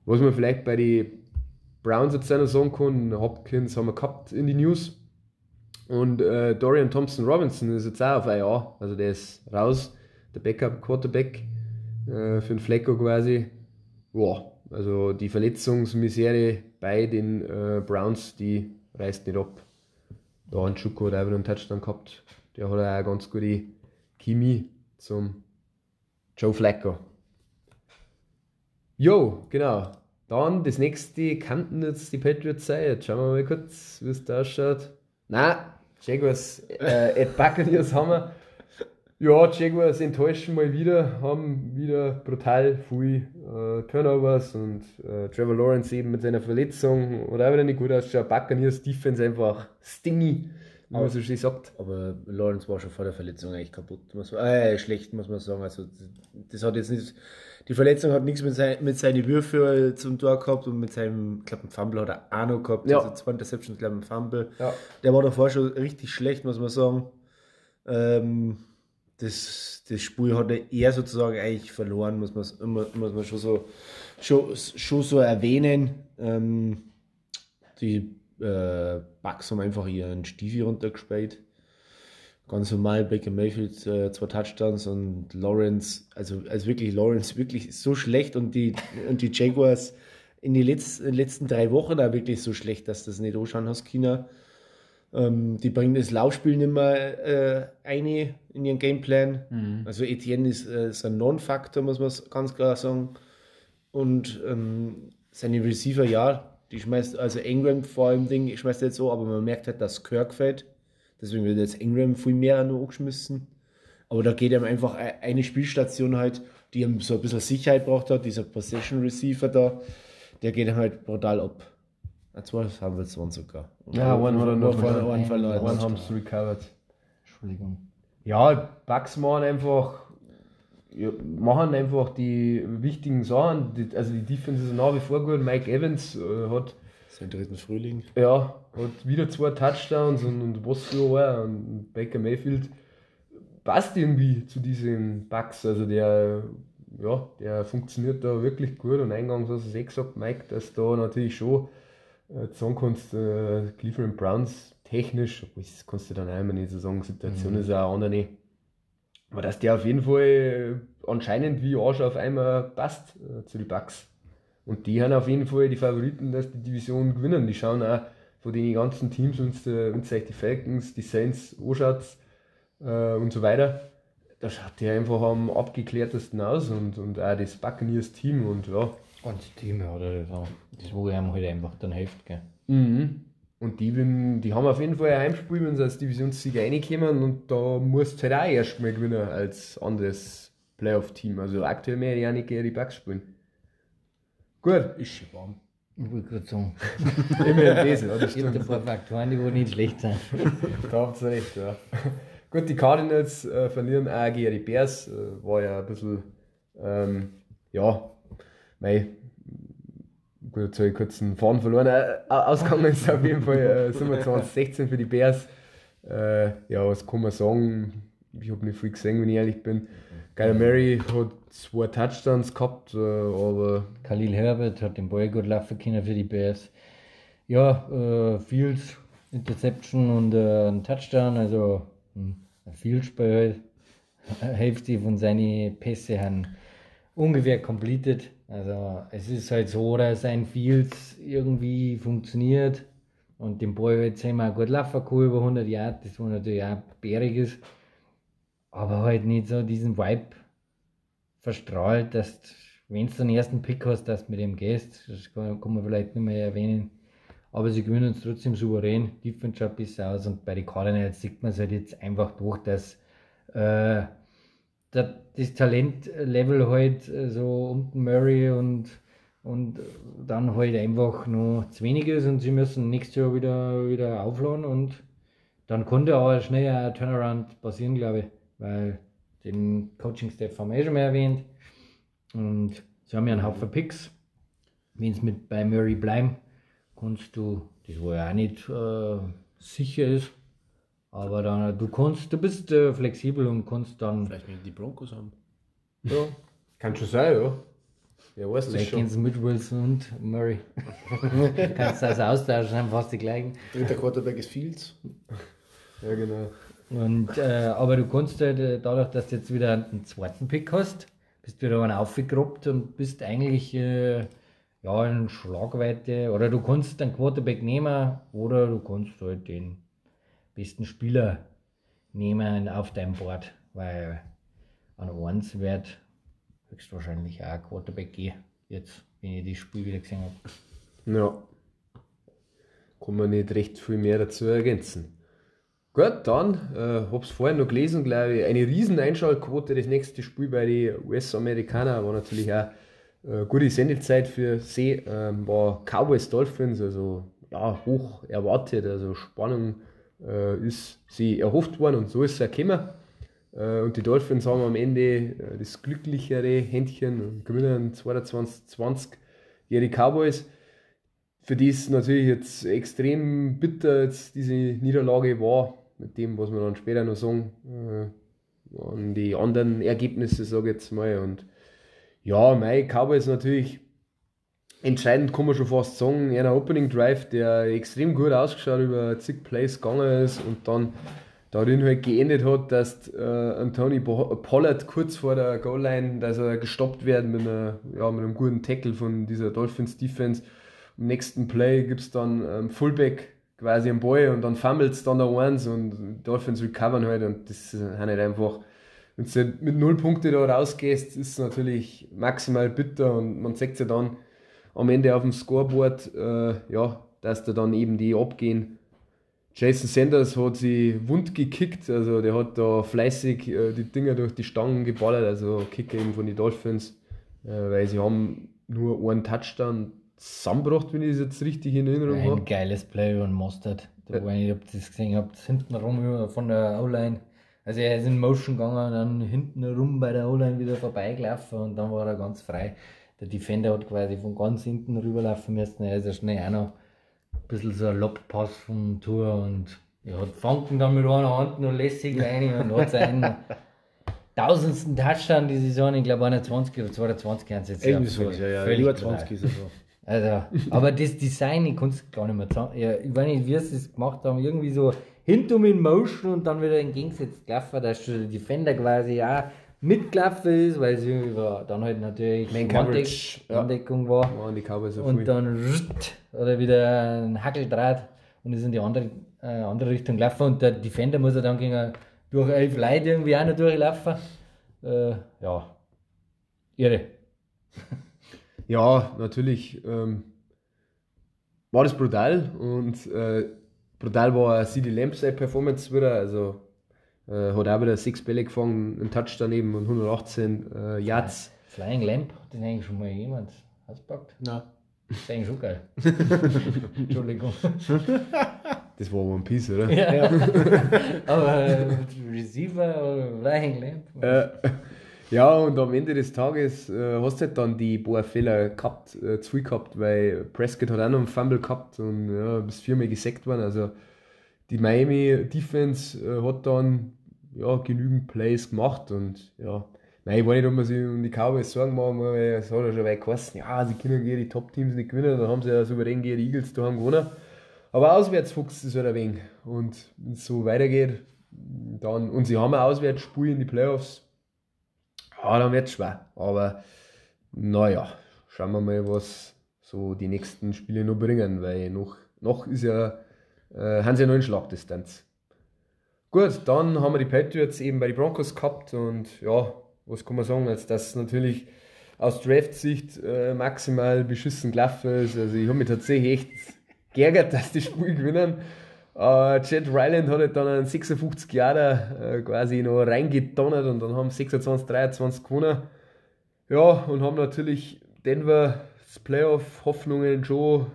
[0.04, 1.06] Was man vielleicht bei den
[1.82, 5.00] Browns jetzt noch sagen kann, Hopkins haben wir gehabt in die News.
[5.88, 9.96] Und äh, Dorian Thompson Robinson ist jetzt auch auf IA, also der ist raus,
[10.34, 11.44] der Backup Quarterback
[12.06, 13.46] äh, für den Flecko quasi.
[14.12, 19.62] Boah, also die Verletzungsmisere bei den äh, Browns, die reißt nicht ab.
[20.50, 22.22] Da hat Schuko da einen Touchdown gehabt.
[22.56, 23.62] Der hat auch eine ganz gute
[24.18, 24.68] Chemie
[24.98, 25.42] zum
[26.36, 26.98] Joe Flacco.
[28.96, 29.92] Jo, genau.
[30.28, 32.82] Dann das nächste kannten jetzt die Patriots sein.
[32.84, 34.90] Jetzt schauen wir mal kurz, wie es da ausschaut.
[35.28, 35.56] Nein,
[36.02, 38.32] Jaguars äh, at Buccaneers haben wir.
[39.18, 45.96] Ja, Jaguars enttäuschen mal wieder, haben wieder brutal viel äh, Turnovers und äh, Trevor Lawrence
[45.96, 48.28] eben mit seiner Verletzung oder auch wieder nicht gut ausschaut.
[48.28, 50.50] Buccaneers Defense einfach stingy,
[50.90, 51.72] wie man so schön sagt.
[51.78, 55.40] Aber Lawrence war schon vor der Verletzung eigentlich kaputt, muss man, äh, schlecht, muss man
[55.40, 55.62] sagen.
[55.62, 55.86] Also,
[56.52, 57.14] das hat jetzt nicht,
[57.68, 61.38] die Verletzung hat nichts mit, sein, mit seinen Würfen zum Tor gehabt und mit seinem,
[61.40, 62.88] ich glaube, Fumble hat er auch noch gehabt.
[62.88, 62.98] Ja.
[63.00, 64.50] Also, zwei Interceptions, glaube ich, ein Fumble.
[64.58, 64.72] Ja.
[65.02, 67.06] Der war davor schon richtig schlecht, muss man sagen.
[67.86, 68.58] Ähm,
[69.18, 73.38] das, das Spiel hat er eher sozusagen eigentlich verloren, muss man, immer- muss man schon,
[73.38, 73.68] so,
[74.20, 75.90] schon, schon so erwähnen.
[76.18, 76.82] Ähm,
[77.80, 81.38] die äh, Bucks haben einfach ihren Stiefel runtergespielt.
[82.48, 87.94] Ganz normal, Baker Mayfield äh, zwei Touchdowns und Lawrence, also, also wirklich Lawrence wirklich so
[87.96, 88.74] schlecht und die,
[89.08, 89.94] und die Jaguars
[90.42, 94.28] in, den letzten drei Wochen auch wirklich so schlecht, dass das nicht anschauen hast, China.
[95.12, 99.42] Ähm, die bringen das Laufspiel nicht mehr äh, ein in ihren Gameplan.
[99.84, 103.14] Also Etienne ist, äh, ist ein Non-Faktor, muss man ganz klar sagen.
[103.90, 109.10] Und ähm, seine Receiver, ja, die schmeißt, also Ingram vor allem Ding, schmeißt jetzt so,
[109.10, 110.64] aber man merkt halt, dass Kirk fällt.
[111.20, 113.46] Deswegen wird jetzt Ingram viel mehr noch angeschmissen.
[114.08, 116.42] Aber da geht ihm einfach e- eine Spielstation halt,
[116.74, 119.80] die ihm so ein bisschen Sicherheit braucht hat, dieser Possession Receiver da,
[120.42, 121.62] der geht ihm halt brutal ab.
[122.44, 123.70] Zwei haben wir jetzt waren sogar.
[123.92, 124.78] Ja, one hat er noch.
[124.78, 125.24] Verloren.
[125.60, 126.70] One haben es recovered.
[127.24, 127.78] Entschuldigung.
[128.24, 130.00] Ja, Bugs machen einfach,
[130.90, 133.72] ja, machen einfach die wichtigen Sachen.
[133.74, 135.40] Die, also die Defense ist nach wie vor gut.
[135.40, 136.74] Mike Evans äh, hat,
[137.18, 138.02] Sein dritten Frühling.
[138.14, 142.68] ja, hat wieder zwei Touchdowns und, und was für ein und Baker Mayfield
[143.64, 145.64] passt irgendwie zu diesen Bugs.
[145.64, 146.42] Also der,
[147.00, 150.74] ja, der funktioniert da wirklich gut und eingangs hast du es eh gesagt, Mike, dass
[150.74, 151.68] da natürlich schon
[152.28, 156.78] äh, sagen kannst, äh, Cleveland Browns technisch, das kannst du dann auch immer nicht so
[156.78, 158.28] sagen, Situation ist auch eine andere.
[159.30, 163.68] Aber dass der auf jeden Fall anscheinend wie Arsch auf einmal passt äh, zu den
[163.68, 164.06] Bucks.
[164.66, 167.46] Und die haben auf jeden Fall die Favoriten, dass die Division gewinnen.
[167.46, 168.02] Die schauen auch
[168.40, 172.02] von den ganzen Teams, wenn du euch die Falcons, die Saints anschaut
[172.80, 173.92] äh, und so weiter,
[174.40, 178.90] da schaut die einfach am abgeklärtesten aus und, und auch das Buccaneers Team und ja.
[179.22, 180.46] Ganze Team, ja, oder so.
[180.72, 182.42] Das wo einem halt einfach dann hilft, gell.
[182.66, 183.24] Mhm.
[183.58, 187.22] Und die, wenn, die haben auf jeden Fall ein Heimspiel, wenn sie als Divisionssieger reinkommen
[187.22, 191.38] und da musst du halt auch erstmal gewinnen als anderes Playoff-Team.
[191.38, 193.22] Also aktuell mehr ja nicht gegen die Bucks spielen.
[194.66, 195.54] Gut, Ist schon warm.
[195.96, 196.74] Ich wollte gerade sagen,
[197.46, 198.66] immerhin das, ja, das es gibt ein stimmt.
[198.66, 200.16] paar Faktoren, die nicht schlecht sind.
[200.90, 201.76] Da habt ihr recht, ja.
[202.50, 205.06] Gut, die Cardinals äh, verlieren auch gegen die Bears.
[205.06, 205.12] Äh,
[205.44, 206.24] war ja ein bisschen,
[206.82, 207.34] ähm,
[207.70, 208.10] ja,
[208.80, 209.06] mei,
[210.50, 211.86] gut, jetzt habe ich kurz einen Faden verloren.
[211.86, 215.46] Äh, ausgegangen ist auf jeden Fall äh, 27, 16 für die Bears.
[216.10, 218.02] Äh, ja, was kann man sagen?
[218.40, 219.86] Ich habe nicht viel gesehen, wenn ich ehrlich bin.
[220.36, 225.78] Kyler Murray hat zwei Touchdowns gehabt, äh, aber Khalil Herbert hat den Ball gut laufen
[225.78, 226.70] können für die Bears.
[227.48, 228.98] Ja, äh, Fields,
[229.32, 233.62] Interception und äh, ein Touchdown, also hm, ein Field-Spiel
[234.42, 234.54] halt.
[234.56, 236.46] Hälfte von seinen Pässe haben
[237.14, 238.30] ungefähr completed.
[238.48, 242.84] Also es ist halt so, dass ein Fields irgendwie funktioniert
[243.38, 246.76] und den Ball jetzt einmal gut laufen kann, über 100 Jahre, das war natürlich auch
[247.00, 247.58] bärig ist.
[248.76, 250.36] Aber halt nicht so diesen Vibe
[251.40, 252.42] verstrahlt, dass
[252.88, 255.82] wenn du den ersten Pick hast, dass du mit dem gehst, das kann, kann man
[255.82, 256.90] vielleicht nicht mehr erwähnen.
[257.52, 261.42] Aber sie gewinnen uns trotzdem souverän, Defense schaut besser aus und bei den Cardinals sieht
[261.42, 262.98] man es halt jetzt einfach durch, dass
[263.54, 264.02] äh,
[264.90, 268.90] das, Talentlevel halt äh, so den Murray und,
[269.42, 269.80] und
[270.26, 274.66] dann halt einfach noch zu wenig ist und sie müssen nächstes Jahr wieder, wieder aufladen
[274.66, 275.02] und
[275.66, 278.98] dann konnte aber schnell ein Turnaround passieren, glaube ich, weil
[279.44, 281.44] den Coaching-Staff haben wir eh schon mal erwähnt
[282.34, 284.10] und sie haben ja einen Haufen Picks.
[284.94, 286.36] Wenn es mit bei Murray bleiben,
[286.98, 289.18] kannst du, das wo ja auch nicht äh,
[289.58, 290.30] sicher ist,
[291.10, 295.12] aber dann, du kannst, du bist äh, flexibel und kannst dann Vielleicht wenn die Broncos
[295.12, 295.32] haben.
[296.02, 296.26] ja,
[296.78, 297.58] kann schon sein, ja.
[298.36, 298.98] Ja, weißt du Vielleicht schon.
[299.00, 300.58] gehen sie mit Wilson und Murray.
[301.76, 303.54] Kannst du also austauschen, haben fast die gleichen.
[303.72, 304.94] Dritter Quarterback ist Fields.
[306.02, 306.50] Ja, genau.
[306.90, 310.72] Und, äh, aber du kannst halt, äh, dadurch, dass du jetzt wieder einen zweiten Pick
[310.72, 311.06] hast,
[311.42, 314.26] bist wieder einen aufgegruppt und bist eigentlich äh,
[314.82, 316.30] ja, in Schlagweite.
[316.32, 319.78] Oder du kannst einen Quarterback nehmen oder du kannst halt den
[320.54, 321.38] besten Spieler
[322.12, 324.22] nehmen auf deinem Board, weil
[324.96, 325.98] an 1 wird
[326.70, 328.34] höchstwahrscheinlich auch ein Quarterback gehen,
[328.68, 331.18] jetzt, wenn ich das Spiel wieder gesehen habe.
[331.18, 331.42] Ja.
[333.04, 335.15] Kann man nicht recht viel mehr dazu ergänzen.
[335.96, 339.74] Gut, dann äh, hab's vorhin noch gelesen, glaube ich, eine riesen Einschaltquote.
[339.74, 342.66] Das nächste Spiel bei den US-Amerikanern war natürlich auch
[343.24, 345.02] äh, gute Sendezeit für sie.
[345.06, 349.76] Ähm, war Cowboys Dolphins, also ja, hoch erwartet, also Spannung
[350.22, 352.90] äh, ist sie erhofft worden und so ist es auch gekommen.
[353.54, 359.12] Äh, und die Dolphins haben am Ende äh, das glücklichere Händchen und gewinnen 22-20
[359.70, 360.44] gegen die Cowboys
[361.46, 366.60] für die es natürlich jetzt extrem bitter jetzt diese Niederlage war, mit dem, was wir
[366.60, 371.18] dann später noch sagen, äh, an die anderen Ergebnisse, sage ich jetzt mal.
[371.18, 371.46] Und
[372.22, 373.80] ja, mein Cowboys natürlich
[374.82, 379.42] entscheidend, kann man schon fast sagen, einer Opening Drive, der extrem gut ausgeschaut über zig
[379.44, 380.92] Plays gegangen ist und dann
[381.50, 387.06] darin halt geendet hat, dass äh, Anthony Pollard kurz vor der Goal-Line, dass er gestoppt
[387.06, 390.42] wird mit, einer, ja, mit einem guten Tackle von dieser Dolphins Defense.
[390.98, 395.02] Im nächsten Play gibt es dann ähm, Fullback quasi am Ball und dann fummelt es
[395.04, 398.60] dann der Ones und die Dolphins recovern halt und das ist halt einfach,
[399.16, 403.54] wenn du halt mit null Punkte da rausgehst, ist es natürlich maximal bitter und man
[403.54, 404.16] sagt ja dann
[404.74, 408.78] am Ende auf dem Scoreboard, äh, ja, dass da dann eben die abgehen.
[409.54, 414.34] Jason Sanders hat sie wund gekickt, also der hat da fleißig äh, die Dinger durch
[414.34, 417.00] die Stangen geballert, also Kicker eben von den Dolphins,
[417.42, 422.18] äh, weil sie haben nur einen Touchdown zusammengebracht, wenn ich das jetzt richtig in Erinnerung
[422.20, 422.40] Ein habe.
[422.42, 423.88] geiles Play über den Mustard.
[424.08, 427.20] Da war ich, ob ihr das gesehen habt, hinten rum über- von der O-Line.
[427.64, 431.76] Also er ist in Motion gegangen, dann hinten rum bei der O-Line wieder vorbeigelaufen und
[431.76, 432.76] dann war er ganz frei.
[433.20, 435.82] Der Defender hat quasi von ganz hinten rüberlaufen müssen.
[435.84, 436.72] Er ist ja schnell auch noch
[437.32, 439.64] ein bisschen so ein Lobpass vom Tour und
[440.04, 443.34] er hat fangen dann mit einer Hand noch lässig rein und hat seinen
[444.36, 448.46] tausendsten Touchdown die Saison, ich glaube 21 oder 22 haben sie jetzt Irgendwie sowas, ja,
[448.48, 448.64] ja.
[448.64, 448.96] Brutal.
[448.96, 449.70] 20 ist er so.
[450.06, 452.78] Also, aber das Design, ich kann es gar nicht mehr sagen.
[452.78, 454.38] Ja, ich weiß nicht, wie sie es gemacht haben.
[454.38, 454.92] Irgendwie so
[455.24, 459.42] hintum in Motion und dann wieder entgegengesetzt gelaufen, dass der Defender quasi auch
[459.80, 463.56] mitgelaufen ist, weil es irgendwie war, dann halt natürlich Mandeck- Coverage, ja.
[464.08, 464.38] War.
[464.38, 465.24] Waren die Cowboys Und viel.
[465.26, 468.08] dann rrrt, oder wieder ein Hackeldraht
[468.44, 469.10] und ist in die andere,
[469.42, 471.92] äh, andere Richtung gelaufen und der Defender muss ja dann gegen,
[472.30, 474.14] durch elf Leute irgendwie auch noch durchlaufen.
[474.82, 475.10] Äh,
[475.42, 475.76] ja,
[476.76, 477.00] irre.
[478.68, 480.24] Ja, natürlich ähm,
[481.70, 483.46] war das brutal und äh,
[483.98, 486.14] brutal war CD Lamb seine Performance wieder.
[486.14, 486.60] Also
[487.28, 491.52] äh, hat auch wieder sechs Bälle gefangen, einen Touchdown eben und 118 äh, Yards.
[491.68, 493.50] Flying Lamp, hat den eigentlich schon mal jemand
[493.86, 494.34] ausgepackt?
[494.40, 494.62] Nein.
[495.08, 495.80] Das ist eigentlich schon geil.
[496.96, 497.52] Entschuldigung.
[498.98, 499.88] Das war One Piece, oder?
[499.92, 500.24] Ja.
[501.26, 501.86] Aber äh,
[502.28, 504.56] Receiver oder Flying Lamp?
[505.30, 509.16] Ja, und am Ende des Tages äh, hast du halt dann die paar Fehler gehabt,
[509.22, 513.08] äh, viel gehabt, weil Prescott hat auch noch einen Fumble gehabt und ja, bis viermal
[513.08, 513.62] gesackt worden.
[513.62, 513.90] Also
[514.70, 517.14] die Miami Defense äh, hat dann
[517.54, 519.84] ja, genügend Plays gemacht und ja,
[520.24, 522.70] nein, ich weiß nicht, ob man sich um die Cowboys Sorgen machen muss, weil es
[522.70, 525.62] hat ja schon weit geheißen, ja, sie können gegen die Top-Teams nicht gewinnen, dann haben
[525.62, 527.26] sie ja souverän gegen die Eagles daheim gewonnen.
[527.90, 529.40] Aber auswärts fuchst es halt ein wenig.
[529.64, 534.25] Und wenn es so weitergeht, dann, und sie haben ein Auswärtsspiel in die Playoffs,
[535.46, 536.26] ja, dann wird es schwer.
[536.34, 536.82] Aber
[537.52, 538.08] naja,
[538.48, 543.18] schauen wir mal, was so die nächsten Spiele noch bringen, weil noch, noch ist ja,
[543.74, 545.24] äh, haben sie ja noch in Schlagdistanz.
[546.32, 549.72] Gut, dann haben wir die Patriots eben bei den Broncos gehabt und ja,
[550.06, 551.66] was kann man sagen, als das natürlich
[552.18, 555.36] aus Draft-Sicht äh, maximal beschissen gelaufen ist.
[555.36, 556.74] Also ich habe mich tatsächlich echt
[557.14, 558.58] geärgert, dass die Spiel gewinnen.
[559.16, 564.14] Äh, Chad Ryland hat halt dann einen 56 Jahre äh, quasi noch reingedonnert und dann
[564.14, 565.82] haben 26, 23 gewonnen.
[566.68, 568.82] Ja, und haben natürlich Denver
[569.24, 570.86] Playoff-Hoffnungen schon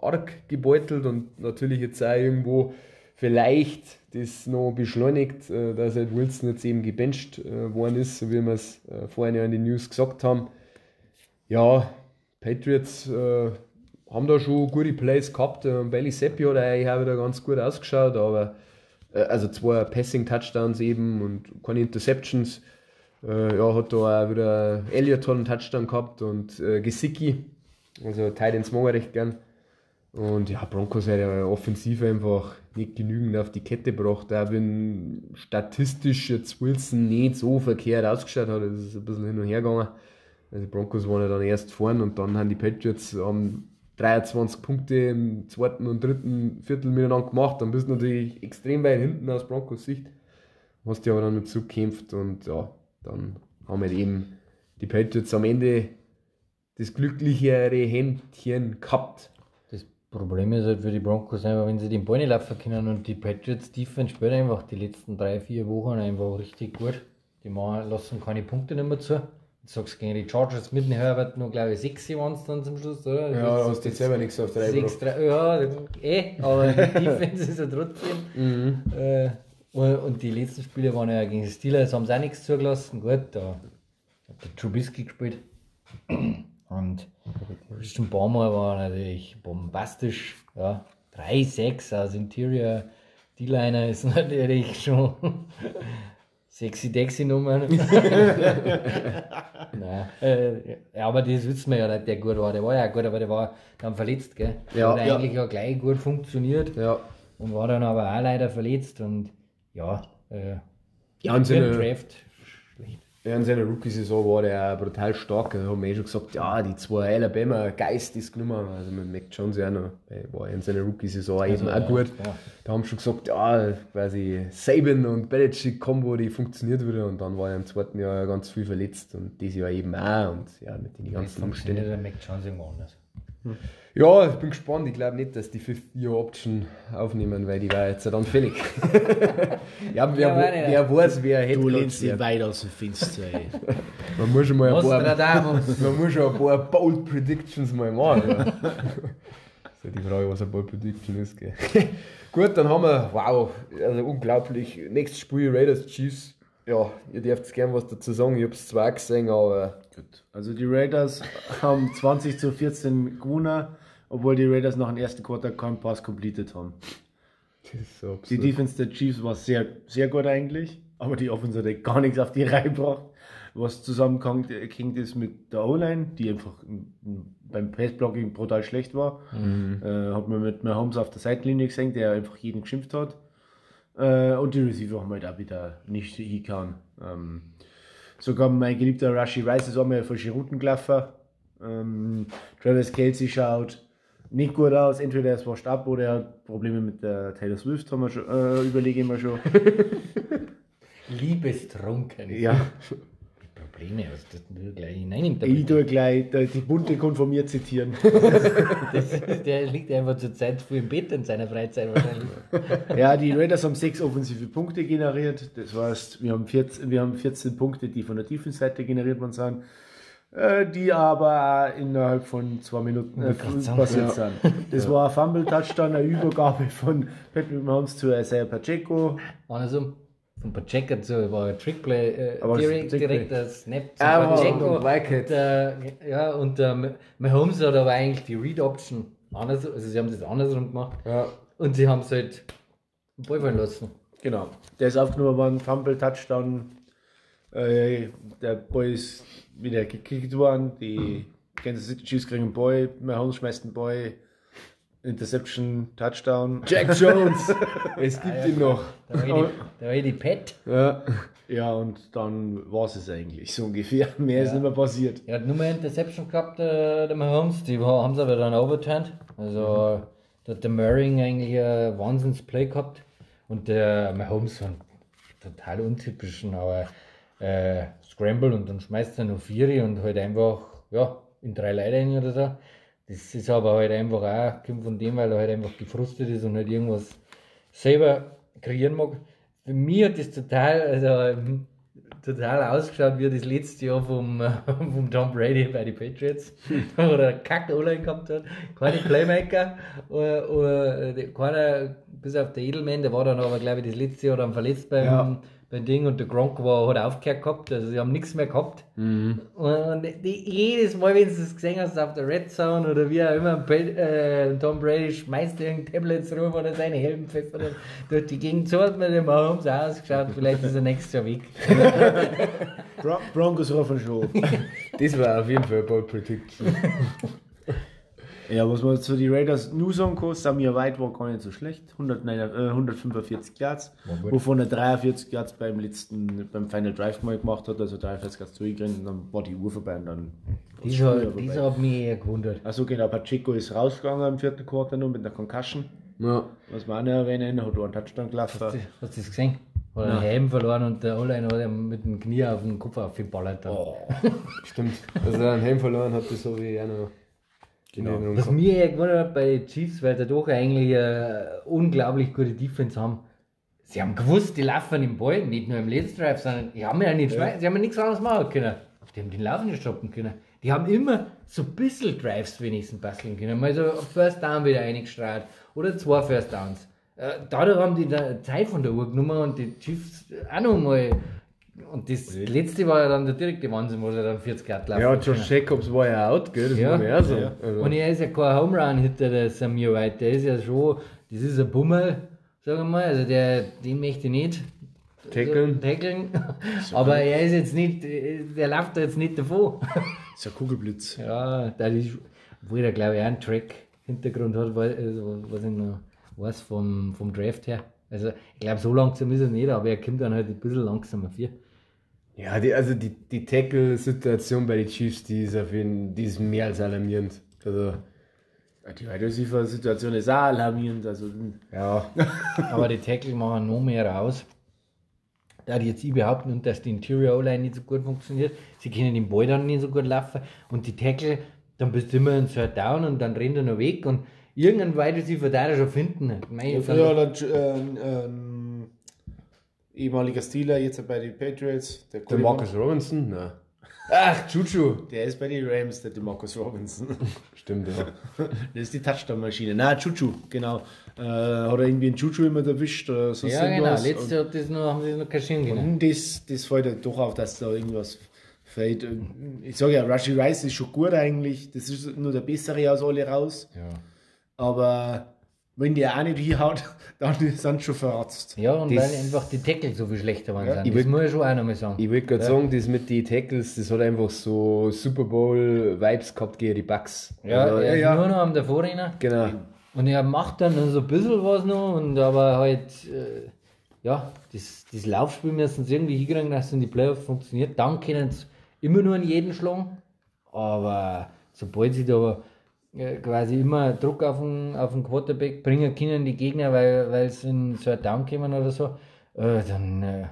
[0.00, 2.74] arg gebeutelt und natürlich jetzt auch irgendwo
[3.14, 8.30] vielleicht das noch beschleunigt, äh, dass halt Wilson jetzt eben gebencht äh, worden ist, so
[8.30, 10.48] wie wir es äh, vorhin ja in den News gesagt haben.
[11.48, 11.88] Ja,
[12.40, 13.10] Patriots
[14.10, 15.64] haben da schon gute Plays gehabt.
[15.64, 18.54] Äh, Bailey Seppi hat eigentlich auch wieder ganz gut ausgeschaut, aber
[19.12, 22.62] äh, also zwei Passing-Touchdowns eben und keine Interceptions.
[23.22, 27.44] Äh, ja, hat da auch wieder Elliott einen Touchdown gehabt und äh, Gesicki,
[28.04, 29.36] also Titans mag ich recht gern.
[30.12, 35.30] Und ja, Broncos hat ja offensiv einfach nicht genügend auf die Kette gebracht, auch wenn
[35.34, 39.60] statistisch jetzt Wilson nicht so verkehrt ausgeschaut hat, das ist ein bisschen hin und her
[39.60, 39.88] gegangen.
[40.50, 43.64] Also Broncos waren ja dann erst vorn und dann haben die Patriots um
[43.98, 47.60] 23 Punkte im zweiten und dritten Viertel miteinander gemacht.
[47.60, 50.06] Dann bist du natürlich extrem weit hinten aus Broncos Sicht.
[50.86, 52.70] Hast dich aber dann mit zugekämpft und ja,
[53.02, 53.36] dann
[53.66, 54.38] haben wir eben
[54.80, 55.90] die Patriots am Ende
[56.76, 59.30] das glücklichere Händchen gehabt.
[59.70, 62.88] Das Problem ist halt für die Broncos einfach, wenn sie den Ball nicht laufen können
[62.88, 67.02] und die Patriots Defense spielt einfach die letzten drei, vier Wochen einfach richtig gut.
[67.44, 69.20] Die machen, lassen keine Punkte mehr zu.
[69.68, 72.64] Du sagst gegen die Chargers mit dem Herbert nur, glaube ich, 6 waren es dann
[72.64, 73.30] zum Schluss, oder?
[73.32, 75.60] Ja, Das hast ist- du jetzt selber nichts auf der drei, ja,
[76.00, 78.16] eh, aber die Defense ist ja trotzdem.
[78.34, 78.82] Mhm.
[78.98, 79.30] Äh,
[79.72, 83.02] und, die letzten Spiele waren ja gegen die Steelers, haben sie auch nichts zugelassen.
[83.02, 83.56] Gut, da
[84.28, 85.36] hat der Trubisky gespielt.
[86.70, 87.06] Und
[87.76, 90.36] Christian Baumer war natürlich bombastisch.
[90.56, 92.84] Ja, 3-6 als Interior
[93.38, 95.12] D-Liner ist natürlich schon
[96.58, 97.58] sexy Dexy Nummer.
[99.78, 102.52] Nein, äh, ja, aber das wissen wir ja nicht, der gut war.
[102.52, 104.56] Der war ja auch gut, aber der war dann verletzt, gell?
[104.74, 104.92] Ja.
[104.96, 105.16] Hat Ja.
[105.16, 106.98] eigentlich ja gleich gut funktioniert Ja.
[107.38, 109.30] und war dann aber auch leider verletzt und
[109.74, 110.56] ja, äh,
[111.22, 112.16] Ja, und seine, Draft.
[113.24, 115.50] Ja, in seiner Rookie-Saison war der brutal stark.
[115.52, 118.68] Da haben wir eh schon gesagt, ja, die zwei Alabama Geist ist genommen.
[118.68, 119.90] Also mit Mac Jones ja noch,
[120.32, 122.12] war in seiner Rookie-Saison eben Also, auch gut.
[122.24, 122.34] Ja.
[122.64, 127.06] Da haben sie schon gesagt, ja, quasi Saban und Belichick-Kombo, die funktioniert wieder.
[127.06, 129.94] Und dann war er im zweiten Jahr ja ganz viel verletzt und dieses Jahr eben
[129.94, 130.32] auch.
[130.32, 131.84] Und ja, mit den ganzen Umständen.
[131.84, 132.96] der Mac Jones irgendwo anders.
[133.94, 134.86] Ja, ich bin gespannt.
[134.86, 138.52] Ich glaube nicht, dass die Fifth-Year-Option aufnehmen, weil die war jetzt ja dann fällig.
[139.94, 142.70] ja, wer, Ja, wo- meine- wer weiß, wer hätte Du lehnst dich weit aus dem
[142.70, 143.22] Fenster.
[144.18, 145.42] Man muss schon mal ein paar,
[145.82, 148.28] man muss schon ein paar Bold Predictions mal machen.
[148.28, 148.44] Ja.
[148.44, 151.36] das ist ja die Frage, was eine Bold Prediction ist.
[151.36, 151.54] Gell.
[152.32, 153.50] Gut, dann haben wir, wow,
[153.84, 154.78] also unglaublich.
[154.90, 156.34] Nächstes Spiel Raiders Chiefs.
[156.66, 158.36] Ja, ihr dürft gerne was dazu sagen.
[158.36, 160.24] Ich habe es zwar auch gesehen, aber Gut.
[160.32, 161.22] Also die Raiders
[161.62, 163.66] haben 20 zu 14 gewonnen,
[164.08, 166.74] obwohl die Raiders nach dem ersten Quarter keinen Pass completed haben.
[168.00, 168.38] so Die.
[168.38, 172.30] Defense der Chiefs war sehr, sehr gut eigentlich, aber die Offense hat gar nichts auf
[172.30, 173.02] die Reihe gebracht.
[173.54, 174.50] Was zusammenhängt
[174.96, 176.52] ist mit der O-Line, die einfach
[177.40, 179.20] beim Passblocking brutal schlecht war.
[179.82, 183.16] Äh, hat man mit Mahomes auf der Seitenlinie gesehen, der einfach jeden geschimpft hat.
[183.96, 186.74] Äh, und die Receiver haben halt auch wieder nicht hingehauen.
[187.02, 187.42] Ähm,
[188.18, 191.02] sogar mein geliebter Rashi Rice ist einmal falsche Routen gelaufen.
[191.62, 192.26] Ähm,
[192.62, 193.84] Travis Kelsey schaut
[194.30, 195.00] nicht gut aus.
[195.00, 198.28] Entweder es wascht ab oder er hat Probleme mit der Taylor Swift, haben wir schon,
[198.28, 199.38] äh, überlege ich mir schon.
[201.08, 202.30] Liebestrunken.
[202.38, 202.60] ja,
[203.78, 205.68] Probleme, was das denn gleich ich hineininterpretiert.
[205.68, 207.92] tue gleich die, die bunte konformiert zitieren.
[208.92, 212.28] Das Der liegt einfach zur Zeit früh im Bett in seiner Freizeit wahrscheinlich.
[212.96, 215.50] ja, die Raiders haben sechs offensive Punkte generiert.
[215.56, 219.32] Das heißt, wir haben 14, wir haben 14 Punkte, die von der Defense-Seite generiert worden
[219.32, 219.62] sind.
[220.32, 224.32] äh, Die aber innerhalb von zwei Minuten äh, passiert sind.
[224.70, 229.18] Das war ein Fumble-Touchdown, eine Übergabe von Patrick Mahomes zu Isaiah Pacheco.
[229.48, 229.94] Andersrum,
[230.40, 234.76] von Pacheco zu war ein Trickplay, äh, Aber direkt, direkt der Snap zu Ah, Pacheco.
[234.76, 234.84] und.
[234.84, 240.10] Und, äh, ja, und äh, Mahomes hat aber eigentlich die Read-Option anders, also sie haben
[240.10, 240.98] das andersrum gemacht.
[241.04, 241.26] Ja.
[241.58, 242.44] Und sie haben es halt
[243.16, 243.90] Ball fallen lassen.
[244.22, 244.48] Genau.
[244.78, 246.70] Der ist aufgenommen worden, Fumble-Touchdown.
[247.52, 248.08] Äh,
[248.40, 249.24] der Ball ist
[249.56, 250.72] wieder gekickt worden.
[250.80, 251.26] Die
[251.56, 254.14] Kansas City Chiefs kriegen einen Ball, Mahomes schmeißt einen Ball.
[255.02, 256.62] Interception, Touchdown.
[256.66, 257.54] Jack Jones,
[257.96, 258.82] es gibt ihn noch.
[259.08, 260.54] Da war die, da war ich die Pet.
[260.66, 261.02] Ja.
[261.48, 264.08] Ja, und dann war es eigentlich so ungefähr.
[264.18, 265.22] Mehr ist nicht mehr passiert.
[265.26, 267.64] Er hat nur mehr Interception gehabt, äh, der Mahomes.
[267.64, 269.14] Die haben sie aber dann overturned.
[269.38, 270.02] Also,
[270.44, 273.02] da hat der Murray eigentlich ein Wahnsinns-Play gehabt.
[273.48, 274.80] Und der Mahomes war ein
[275.40, 276.86] total untypischen, aber
[277.40, 282.18] äh, Scramble und dann schmeißt er noch vier und halt einfach, ja, in drei Leute
[282.18, 282.56] oder so.
[283.08, 286.44] Das ist aber halt einfach auch, kommt von dem, weil er halt einfach gefrustet ist
[286.44, 287.18] und halt irgendwas
[287.72, 289.16] selber kreieren mag.
[289.64, 291.66] Für mich hat das total, also ähm,
[292.22, 296.52] total ausgeschaut wie das letzte Jahr vom, äh, vom Tom Brady bei den Patriots,
[296.96, 298.44] wo er einen kack online gehabt hat.
[298.78, 299.78] Keine Playmaker,
[300.10, 304.26] oder, oder, keiner, bis auf der Edelman, der war dann aber, glaube ich, das letzte
[304.26, 305.40] Jahr dann verletzt beim, Ja.
[305.70, 308.84] Beim Ding und der Gronk war, hat aufgehört gehabt, also sie haben nichts mehr gehabt.
[308.96, 309.40] Mhm.
[309.54, 313.22] Und die, jedes Mal, wenn du es gesehen hast auf der Red Zone oder wie
[313.22, 317.76] auch immer, äh, Tom Brady schmeißt irgendein Tablets rum oder seine Helm pfeffert
[318.08, 318.68] durch die Gegend.
[318.70, 321.42] So hat man den Mahomes ausgeschaut, vielleicht ist er nächstes Jahr weg.
[323.02, 324.28] Bron Broncos rufen schon.
[324.98, 326.74] Das war auf jeden Fall eine Bold Prediction.
[328.48, 331.50] Ja, was man zu die Raiders nur sagen kann, Samir White war gar nicht so
[331.50, 331.82] schlecht.
[331.92, 337.68] 109, äh, 145 Yards, wovon er 43 Yards beim letzten, beim Final Drive mal gemacht
[337.68, 340.32] hat, also 43 Yards zurückgerannt und dann war die Uhr vorbei und dann.
[340.84, 342.60] Dieser, dieser hat mich eher gewundert.
[342.64, 345.86] Also genau, Pacheco ist rausgegangen im vierten Quarter nur mit einer Concussion.
[346.18, 346.44] Ja.
[346.70, 348.60] Was wir auch noch erwähnen, hat auch einen Touchdown gelaufen.
[348.60, 349.58] Hast du hast du das gesehen?
[349.94, 352.96] Hat einen Helm verloren und der Olein hat ihm mit dem Knie auf den Kopf
[352.96, 353.64] aufgeballert.
[353.64, 353.76] dann.
[354.64, 354.94] Stimmt.
[355.24, 357.10] Also er einen Helm verloren hat, das habe ich auch noch.
[357.92, 358.18] Genau.
[358.36, 362.52] Was mir eher gewundert hat bei den Chiefs, weil sie doch eigentlich eine unglaublich gute
[362.52, 363.20] Defense haben.
[363.84, 367.00] Sie haben gewusst, die laufen im Ball, nicht nur im letzten Drive, sondern die haben
[367.00, 368.74] ja nicht schmeißen, sie haben ja nichts anderes machen können.
[369.16, 370.34] Die haben den Lauf nicht stoppen können.
[370.62, 373.58] Die haben immer so ein bisschen Drives wenigstens basteln können.
[373.58, 376.86] Mal so First Down wieder eingestrahlt oder zwei First Downs.
[377.16, 378.08] Äh, dadurch haben die
[378.42, 381.10] Zeit von der Uhr genommen und die Chiefs auch noch mal.
[381.92, 385.00] Und das letzte war ja dann der direkte Wahnsinn, wo sie dann 40 Yard laufen
[385.02, 385.22] Ja, können.
[385.22, 386.68] Josh Jacobs war ja out, gell?
[386.70, 386.90] Das Ja.
[386.92, 387.40] muss man ja sagen.
[387.42, 387.52] Ja.
[387.62, 390.16] Also, Und er ist ja kein Home Run Hitter, der Samir White.
[390.20, 390.98] Der ist ja schon,
[391.30, 392.16] das ist ein Bummel,
[392.62, 393.04] sagen wir mal.
[393.04, 394.60] Also der, den möchte ich nicht
[395.30, 395.80] Tackeln.
[395.80, 396.30] tackeln.
[396.92, 399.74] Aber er ist jetzt nicht, der läuft da jetzt nicht davon.
[399.80, 400.00] Das
[400.40, 401.16] ist ein Kugelblitz.
[401.16, 402.18] ja, das ist,
[402.62, 405.98] obwohl er glaube ich auch einen Track-Hintergrund hat, weil, also, was ich noch
[406.36, 407.80] weiß vom, vom Draft her.
[408.10, 410.84] Also ich glaube, so langsam ist er nicht, aber er kommt dann halt ein bisschen
[410.84, 411.48] langsamer für.
[412.38, 416.38] Ja, die, also die, die Tackle-Situation bei den Chiefs, die ist auf jeden die ist
[416.38, 417.40] mehr als alarmierend.
[417.64, 417.94] Also,
[418.98, 421.04] Die Wide Receiver-Situation ist auch alarmierend.
[421.04, 421.26] Also,
[421.72, 422.08] ja.
[422.70, 424.46] Aber die Tackle machen noch mehr raus.
[425.66, 428.52] Da die jetzt ich behaupten, und dass die Interior O-Line nicht so gut funktioniert.
[428.78, 430.40] Sie können den Ball dann nicht so gut laufen.
[430.70, 431.38] Und die Tackle,
[431.76, 434.06] dann bist du immer ein Third Down und dann rennt er noch weg.
[434.06, 434.20] Und
[434.54, 436.40] irgendein Wide Receiver da schon finden.
[436.50, 436.80] Mei, ja,
[437.14, 438.57] dann- dann, äh, ähm,
[439.98, 442.08] ehemaliger Stealer, jetzt bei den Patriots.
[442.10, 442.38] Der, Der.
[442.38, 443.30] Marcus Robinson?
[443.30, 443.52] Nein.
[444.10, 445.06] Ach, Juju.
[445.10, 447.08] Der ist bei den Rams, der Demarcus Robinson.
[447.54, 448.06] Stimmt, ja.
[448.74, 449.74] Das ist die Touchdown-Maschine.
[449.74, 450.78] Nein, Chuchu, genau.
[451.18, 453.74] Äh, hat er irgendwie einen Chuchu immer erwischt oder sonst ja, genau.
[453.74, 454.04] irgendwas.
[454.04, 455.98] Letztes Jahr das noch, haben sie das noch kaschieren und, können.
[455.98, 458.18] das, das fällt halt doch auf, dass da irgendwas
[458.64, 459.06] fällt.
[459.62, 461.70] Ich sage ja, Rashi Rice ist schon gut eigentlich.
[461.70, 463.68] Das ist nur der bessere aus alle raus.
[463.74, 463.88] Ja.
[464.56, 465.34] Aber
[465.78, 466.82] wenn der auch nicht hinhaut,
[467.18, 468.58] dann sind sie schon verratzt.
[468.58, 470.66] Ja, und Das- weil einfach die Tackle so viel schlechter waren.
[470.66, 470.86] sind.
[470.86, 471.94] ich das muss ich schon auch nochmal sagen.
[471.96, 476.58] Ich wollte gerade sagen, das mit den Tackles, das hat einfach so Super Bowl-Vibes gehabt
[476.58, 477.32] gegen die Bucks.
[477.44, 478.14] ja, also, er ist ja.
[478.14, 479.14] nur noch am Vorrenner.
[479.18, 479.48] Genau.
[479.94, 483.48] Und er macht dann so ein bisschen was noch, und aber halt, äh,
[484.02, 487.78] ja, das, das Laufspiel müssen sie irgendwie hinkriegen, dass es in die Playoffs funktioniert.
[487.78, 488.46] Dann können sie
[488.80, 489.98] immer nur an jeden schlagen.
[490.52, 492.38] Aber sobald sie da
[493.22, 497.76] quasi immer Druck auf den, auf den Quarterback bringen können, die Gegner, weil, sie in
[497.76, 498.96] so ein Down kommen oder so,
[499.34, 500.24] äh, dann, äh,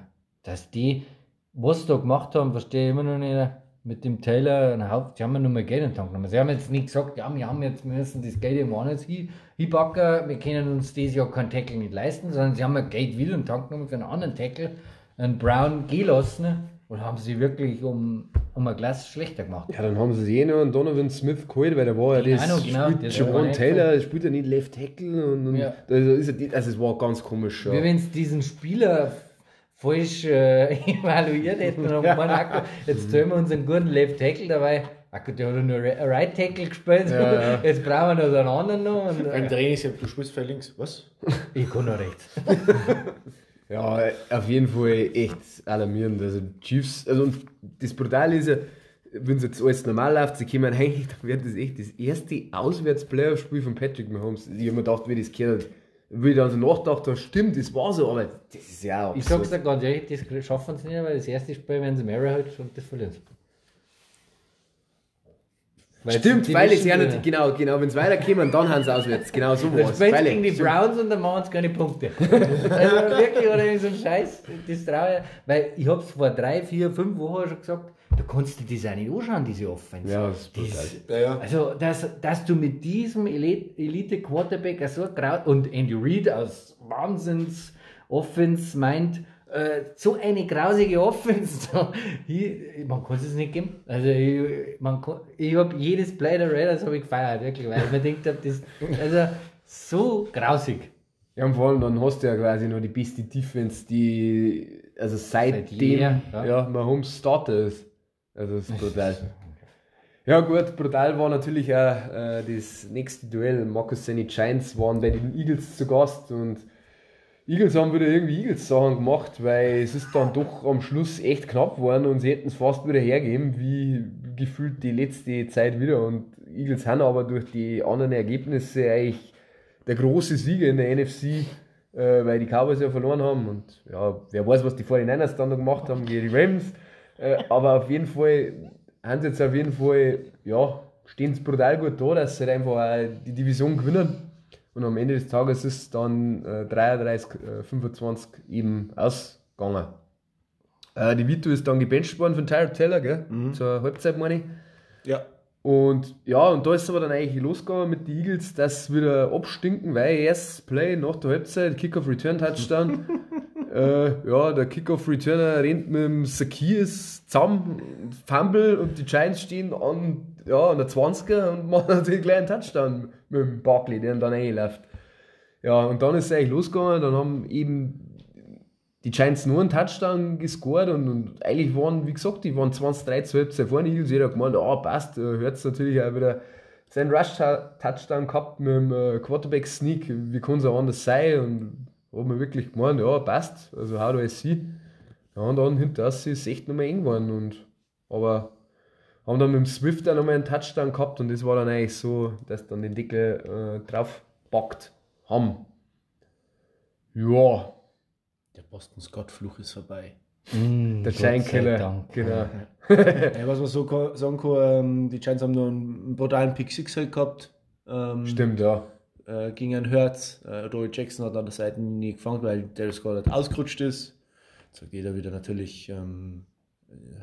[0.43, 1.05] dass die,
[1.53, 3.51] was sie da gemacht haben, verstehe ich immer noch nicht.
[3.85, 6.29] Mit dem Taylor, ein Haupt, die haben ja nur mal Geld in den Tank genommen.
[6.29, 10.29] Sie haben jetzt nicht gesagt, ja, wir haben jetzt, müssen das Geld im hin- hinpacken,
[10.29, 13.35] wir können uns dieses Jahr kein Tackle nicht leisten, sondern sie haben ja Geld wieder
[13.35, 14.73] in den Tank genommen für einen anderen Tackle,
[15.17, 19.69] einen Brown gelassen und haben sie wirklich um, um ein Glas schlechter gemacht.
[19.73, 22.37] Ja, dann haben sie eh noch einen Donovan Smith geholt, weil der war ja Den
[22.37, 25.75] das, genau, spielt Javon Taylor, spielt ja nicht Left Tackle und, und Ja.
[25.89, 27.67] also, ist er, also es war ganz komisch.
[27.71, 27.83] Wie Ja.
[27.83, 29.13] wenn sie diesen Spieler
[29.75, 34.19] falsch äh, evaluiert hätten und haben gemeint, Akku, jetzt zählen wir uns einen guten Left
[34.19, 34.85] Tackle dabei.
[35.11, 37.09] Akku, der hat ja nur Right Tackle gespielt.
[37.11, 37.61] Ja, ja.
[37.65, 39.09] Jetzt brauchen wir noch so einen anderen noch.
[39.09, 40.75] Und, Beim äh, Training ist ja, du spielst für links.
[40.77, 41.05] Was?
[41.55, 42.29] ich kann noch rechts.
[43.69, 46.23] Ja, auf jeden Fall echt alarmierend.
[46.23, 47.45] Also Chiefs, also und
[47.81, 48.57] das Brutale ist ja,
[49.13, 52.45] wenn es jetzt alles normal läuft, sie kommen eigentlich, dann wird das echt das erste
[52.53, 54.47] Auswärts-Playoff-Spiel von Patrick Mahomes.
[54.47, 55.67] Ich habe mir gedacht, wie das gehört
[56.09, 59.17] wie ich dann so nachgedacht habe, stimmt, das war so, aber das ist ja auch
[59.17, 62.05] Ich sag's dir ganz ehrlich, das schaffen sie nicht, weil das erste Spiel werden sie
[62.05, 63.21] Mary halt und das verlieren sie.
[66.07, 68.95] Weil Stimmt, weil es ja äh, nicht, genau, genau, wenn es weiterkommen, dann haben sie
[68.95, 69.33] auswärts.
[69.33, 69.99] Genau so war es.
[69.99, 72.11] Weil- gegen die Browns und dann machen sie keine Punkte.
[72.21, 72.31] also
[73.19, 75.23] wirklich, oder so ein Scheiß, das traue ich.
[75.47, 78.97] Weil ich hab's vor drei, vier, fünf Wochen schon gesagt, du kannst dir das auch
[78.97, 80.13] nicht anschauen, diese Offense.
[80.13, 80.57] Ja, das ist.
[80.57, 81.39] Das- Ja, ja.
[81.41, 87.73] Also, dass, dass du mit diesem Elite- Elite-Quarterback so grau und Andy Reid aus Wahnsinns
[88.09, 91.69] Offense meint, äh, so eine grausige Offense,
[92.27, 93.77] ich, man kann es nicht geben.
[93.87, 97.83] Also, ich, man kann- ich habe jedes Play der Raiders habe ich gefeiert, wirklich, weil
[97.85, 98.63] ich mir gedacht habe, das,
[99.01, 99.29] also,
[99.65, 100.91] so grausig.
[101.37, 105.17] Ja, und vor allem dann hast du ja quasi noch die beste Defense, die, also
[105.17, 106.63] seitdem, jeher, ja, ja.
[106.69, 107.85] Mahomes Starter ist.
[108.35, 109.17] Also das ist brutal.
[110.25, 113.65] Ja gut, brutal war natürlich auch äh, das nächste Duell.
[113.65, 116.59] Marcus Senny Giants waren bei den Eagles zu Gast und
[117.49, 121.77] Eagles haben wieder irgendwie Eagles-Sachen gemacht, weil es ist dann doch am Schluss echt knapp
[121.77, 126.05] geworden und sie hätten es fast wieder hergeben, wie gefühlt die letzte Zeit wieder.
[126.05, 129.33] Und Eagles haben aber durch die anderen Ergebnisse eigentlich
[129.87, 131.47] der große Sieger in der NFC,
[131.93, 133.49] äh, weil die Cowboys ja verloren haben.
[133.49, 136.73] Und ja, wer weiß, was die 49ers dann noch gemacht haben gegen die Rams.
[137.17, 138.55] Äh, aber auf jeden Fall
[139.05, 142.55] haben sie jetzt auf jeden Fall, ja, stehen sie brutal gut da, dass sie halt
[142.57, 144.26] einfach die Division gewinnen.
[144.77, 149.87] Und am Ende des Tages ist es dann äh, 33, äh, 25 eben ausgegangen.
[150.95, 153.25] Äh, die Vito ist dann gebencht worden von Tyrod Taylor, gell?
[153.55, 154.43] Zur Halbzeit, meine ich.
[155.05, 155.25] Ja.
[155.63, 159.95] Und ja, und da ist aber dann eigentlich losgegangen mit den Eagles, dass wieder abstinken,
[159.95, 163.07] weil erstes Play nach der Halbzeit, Kickoff-Return-Touchdown.
[163.75, 170.36] äh, ja, der Kickoff-Returner rennt mit dem Sakias zusammen, Fumble und die Giants stehen an,
[170.47, 174.33] ja, an der 20er und machen natürlich gleich einen Touchdown mit dem Barkley, der dann
[174.33, 174.83] reinläuft.
[175.63, 178.17] Ja, und dann ist es eigentlich losgegangen, dann haben eben
[179.05, 183.23] die Giants nur einen Touchdown gescored und, und eigentlich waren, wie gesagt, die waren 20-3
[183.25, 186.41] zur Halbzeit vorne, Eagles, jeder hat gemeint, ah, passt, hört es natürlich auch wieder
[186.89, 191.87] seinen Rush-Touchdown gehabt mit dem äh, Quarterback-Sneak, wie kann es auch anders sein und
[192.17, 194.65] hat mir wirklich gemeint, ja, passt, also how do I see?
[195.35, 197.67] Ja, und dann hinter ist es echt nochmal eng geworden und,
[198.09, 198.56] aber
[199.27, 201.97] haben dann mit dem Swift auch nochmal einen Touchdown gehabt und das war dann eigentlich
[201.97, 204.93] so, dass dann den Deckel äh, drauf packt
[205.29, 205.67] haben.
[207.15, 207.73] Ja,
[208.55, 210.17] Der Boston Scott-Fluch ist vorbei.
[210.53, 212.13] Mm, der Dank.
[212.13, 212.49] genau.
[212.89, 216.97] Ja, was man so sagen kann, ähm, die Giants haben nur einen brutalen Pick 6
[216.97, 217.53] halt gehabt.
[217.89, 218.87] Ähm, Stimmt, ja.
[219.27, 220.41] Äh, gegen einen Hertz.
[220.45, 224.17] Äh, Dory Jackson hat an der Seite nie gefangen, weil Darius Scott halt ausgerutscht ist.
[224.67, 226.45] Jetzt sagt jeder wieder natürlich, ähm,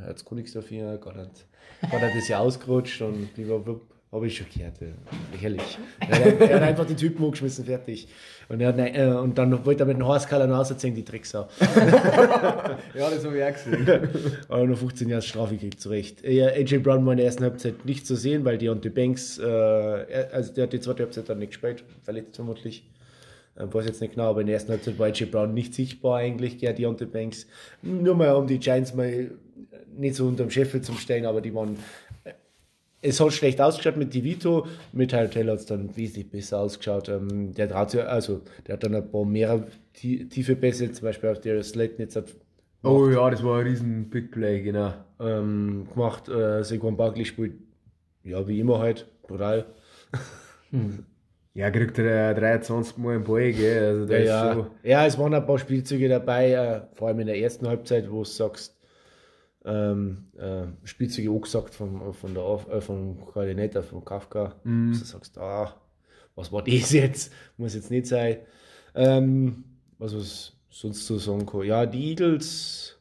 [0.03, 1.45] Hertz kann nichts dafür, Gott hat,
[1.89, 3.29] Gott hat das ja ausgerutscht und
[4.11, 4.79] habe ich schon gehört.
[4.81, 4.91] äh,
[5.31, 5.77] Lächerlich.
[5.99, 8.07] Er hat, er hat einfach den Typen hochgeschmissen, fertig.
[8.47, 11.47] Und, er hat, äh, und dann wollte er mit dem Horskaller rausziehen, die Drecksau.
[12.95, 14.09] Ja, das habe ich auch gesehen.
[14.49, 16.23] Aber nur 15 Jahre Strafe gekriegt, zu Recht.
[16.23, 19.43] Äh, AJ Brown war in der ersten Halbzeit nicht zu sehen, weil Deontay Banks, äh,
[20.31, 22.87] also der hat die zweite Halbzeit dann nicht gespielt, verletzt vermutlich.
[23.55, 26.17] Äh, weiß jetzt nicht genau, aber in der ersten Halbzeit war AJ Brown nicht sichtbar
[26.17, 27.47] eigentlich, der Deontay Banks.
[27.81, 29.31] Nur mal um die Giants mal
[29.97, 31.77] nicht so unterm Scheffel zu stellen, aber die waren.
[32.23, 32.31] äh,
[33.01, 37.09] Es hat schlecht ausgeschaut mit Divito, mit Taylor hat es dann wesentlich besser ausgeschaut.
[37.09, 41.29] Ähm, der, sich, also, der hat dann ein paar mehr tie- tiefe Pässe, zum Beispiel
[41.29, 42.33] auf der Slayton jetzt hat
[42.85, 44.93] Oh ja, das war ein riesen Big Play, genau.
[45.19, 46.27] ähm, gemacht.
[46.27, 47.53] Äh, Saquon Barkley spielt,
[48.25, 49.65] ja, wie immer halt, brutal.
[51.55, 53.83] Ja, kriegt er 23 Mal einen Ball, gell?
[54.01, 54.53] Also Ja, ist ja.
[54.53, 54.67] schon.
[54.81, 58.19] ja, es waren ein paar Spielzüge dabei, äh, vor allem in der ersten Halbzeit, wo
[58.19, 58.75] du sagst,
[59.65, 64.93] ähm, äh, Spielzüge angesagt vom, von der, Auf- äh, vom Koordinator, von Kafka, wo du
[64.93, 65.73] sagst, ah,
[66.35, 67.31] was war das jetzt?
[67.57, 68.37] Muss jetzt nicht sein.
[68.95, 69.63] Ähm,
[69.99, 71.61] was was sonst zu sagen kann.
[71.63, 72.97] Ja, die Eagles,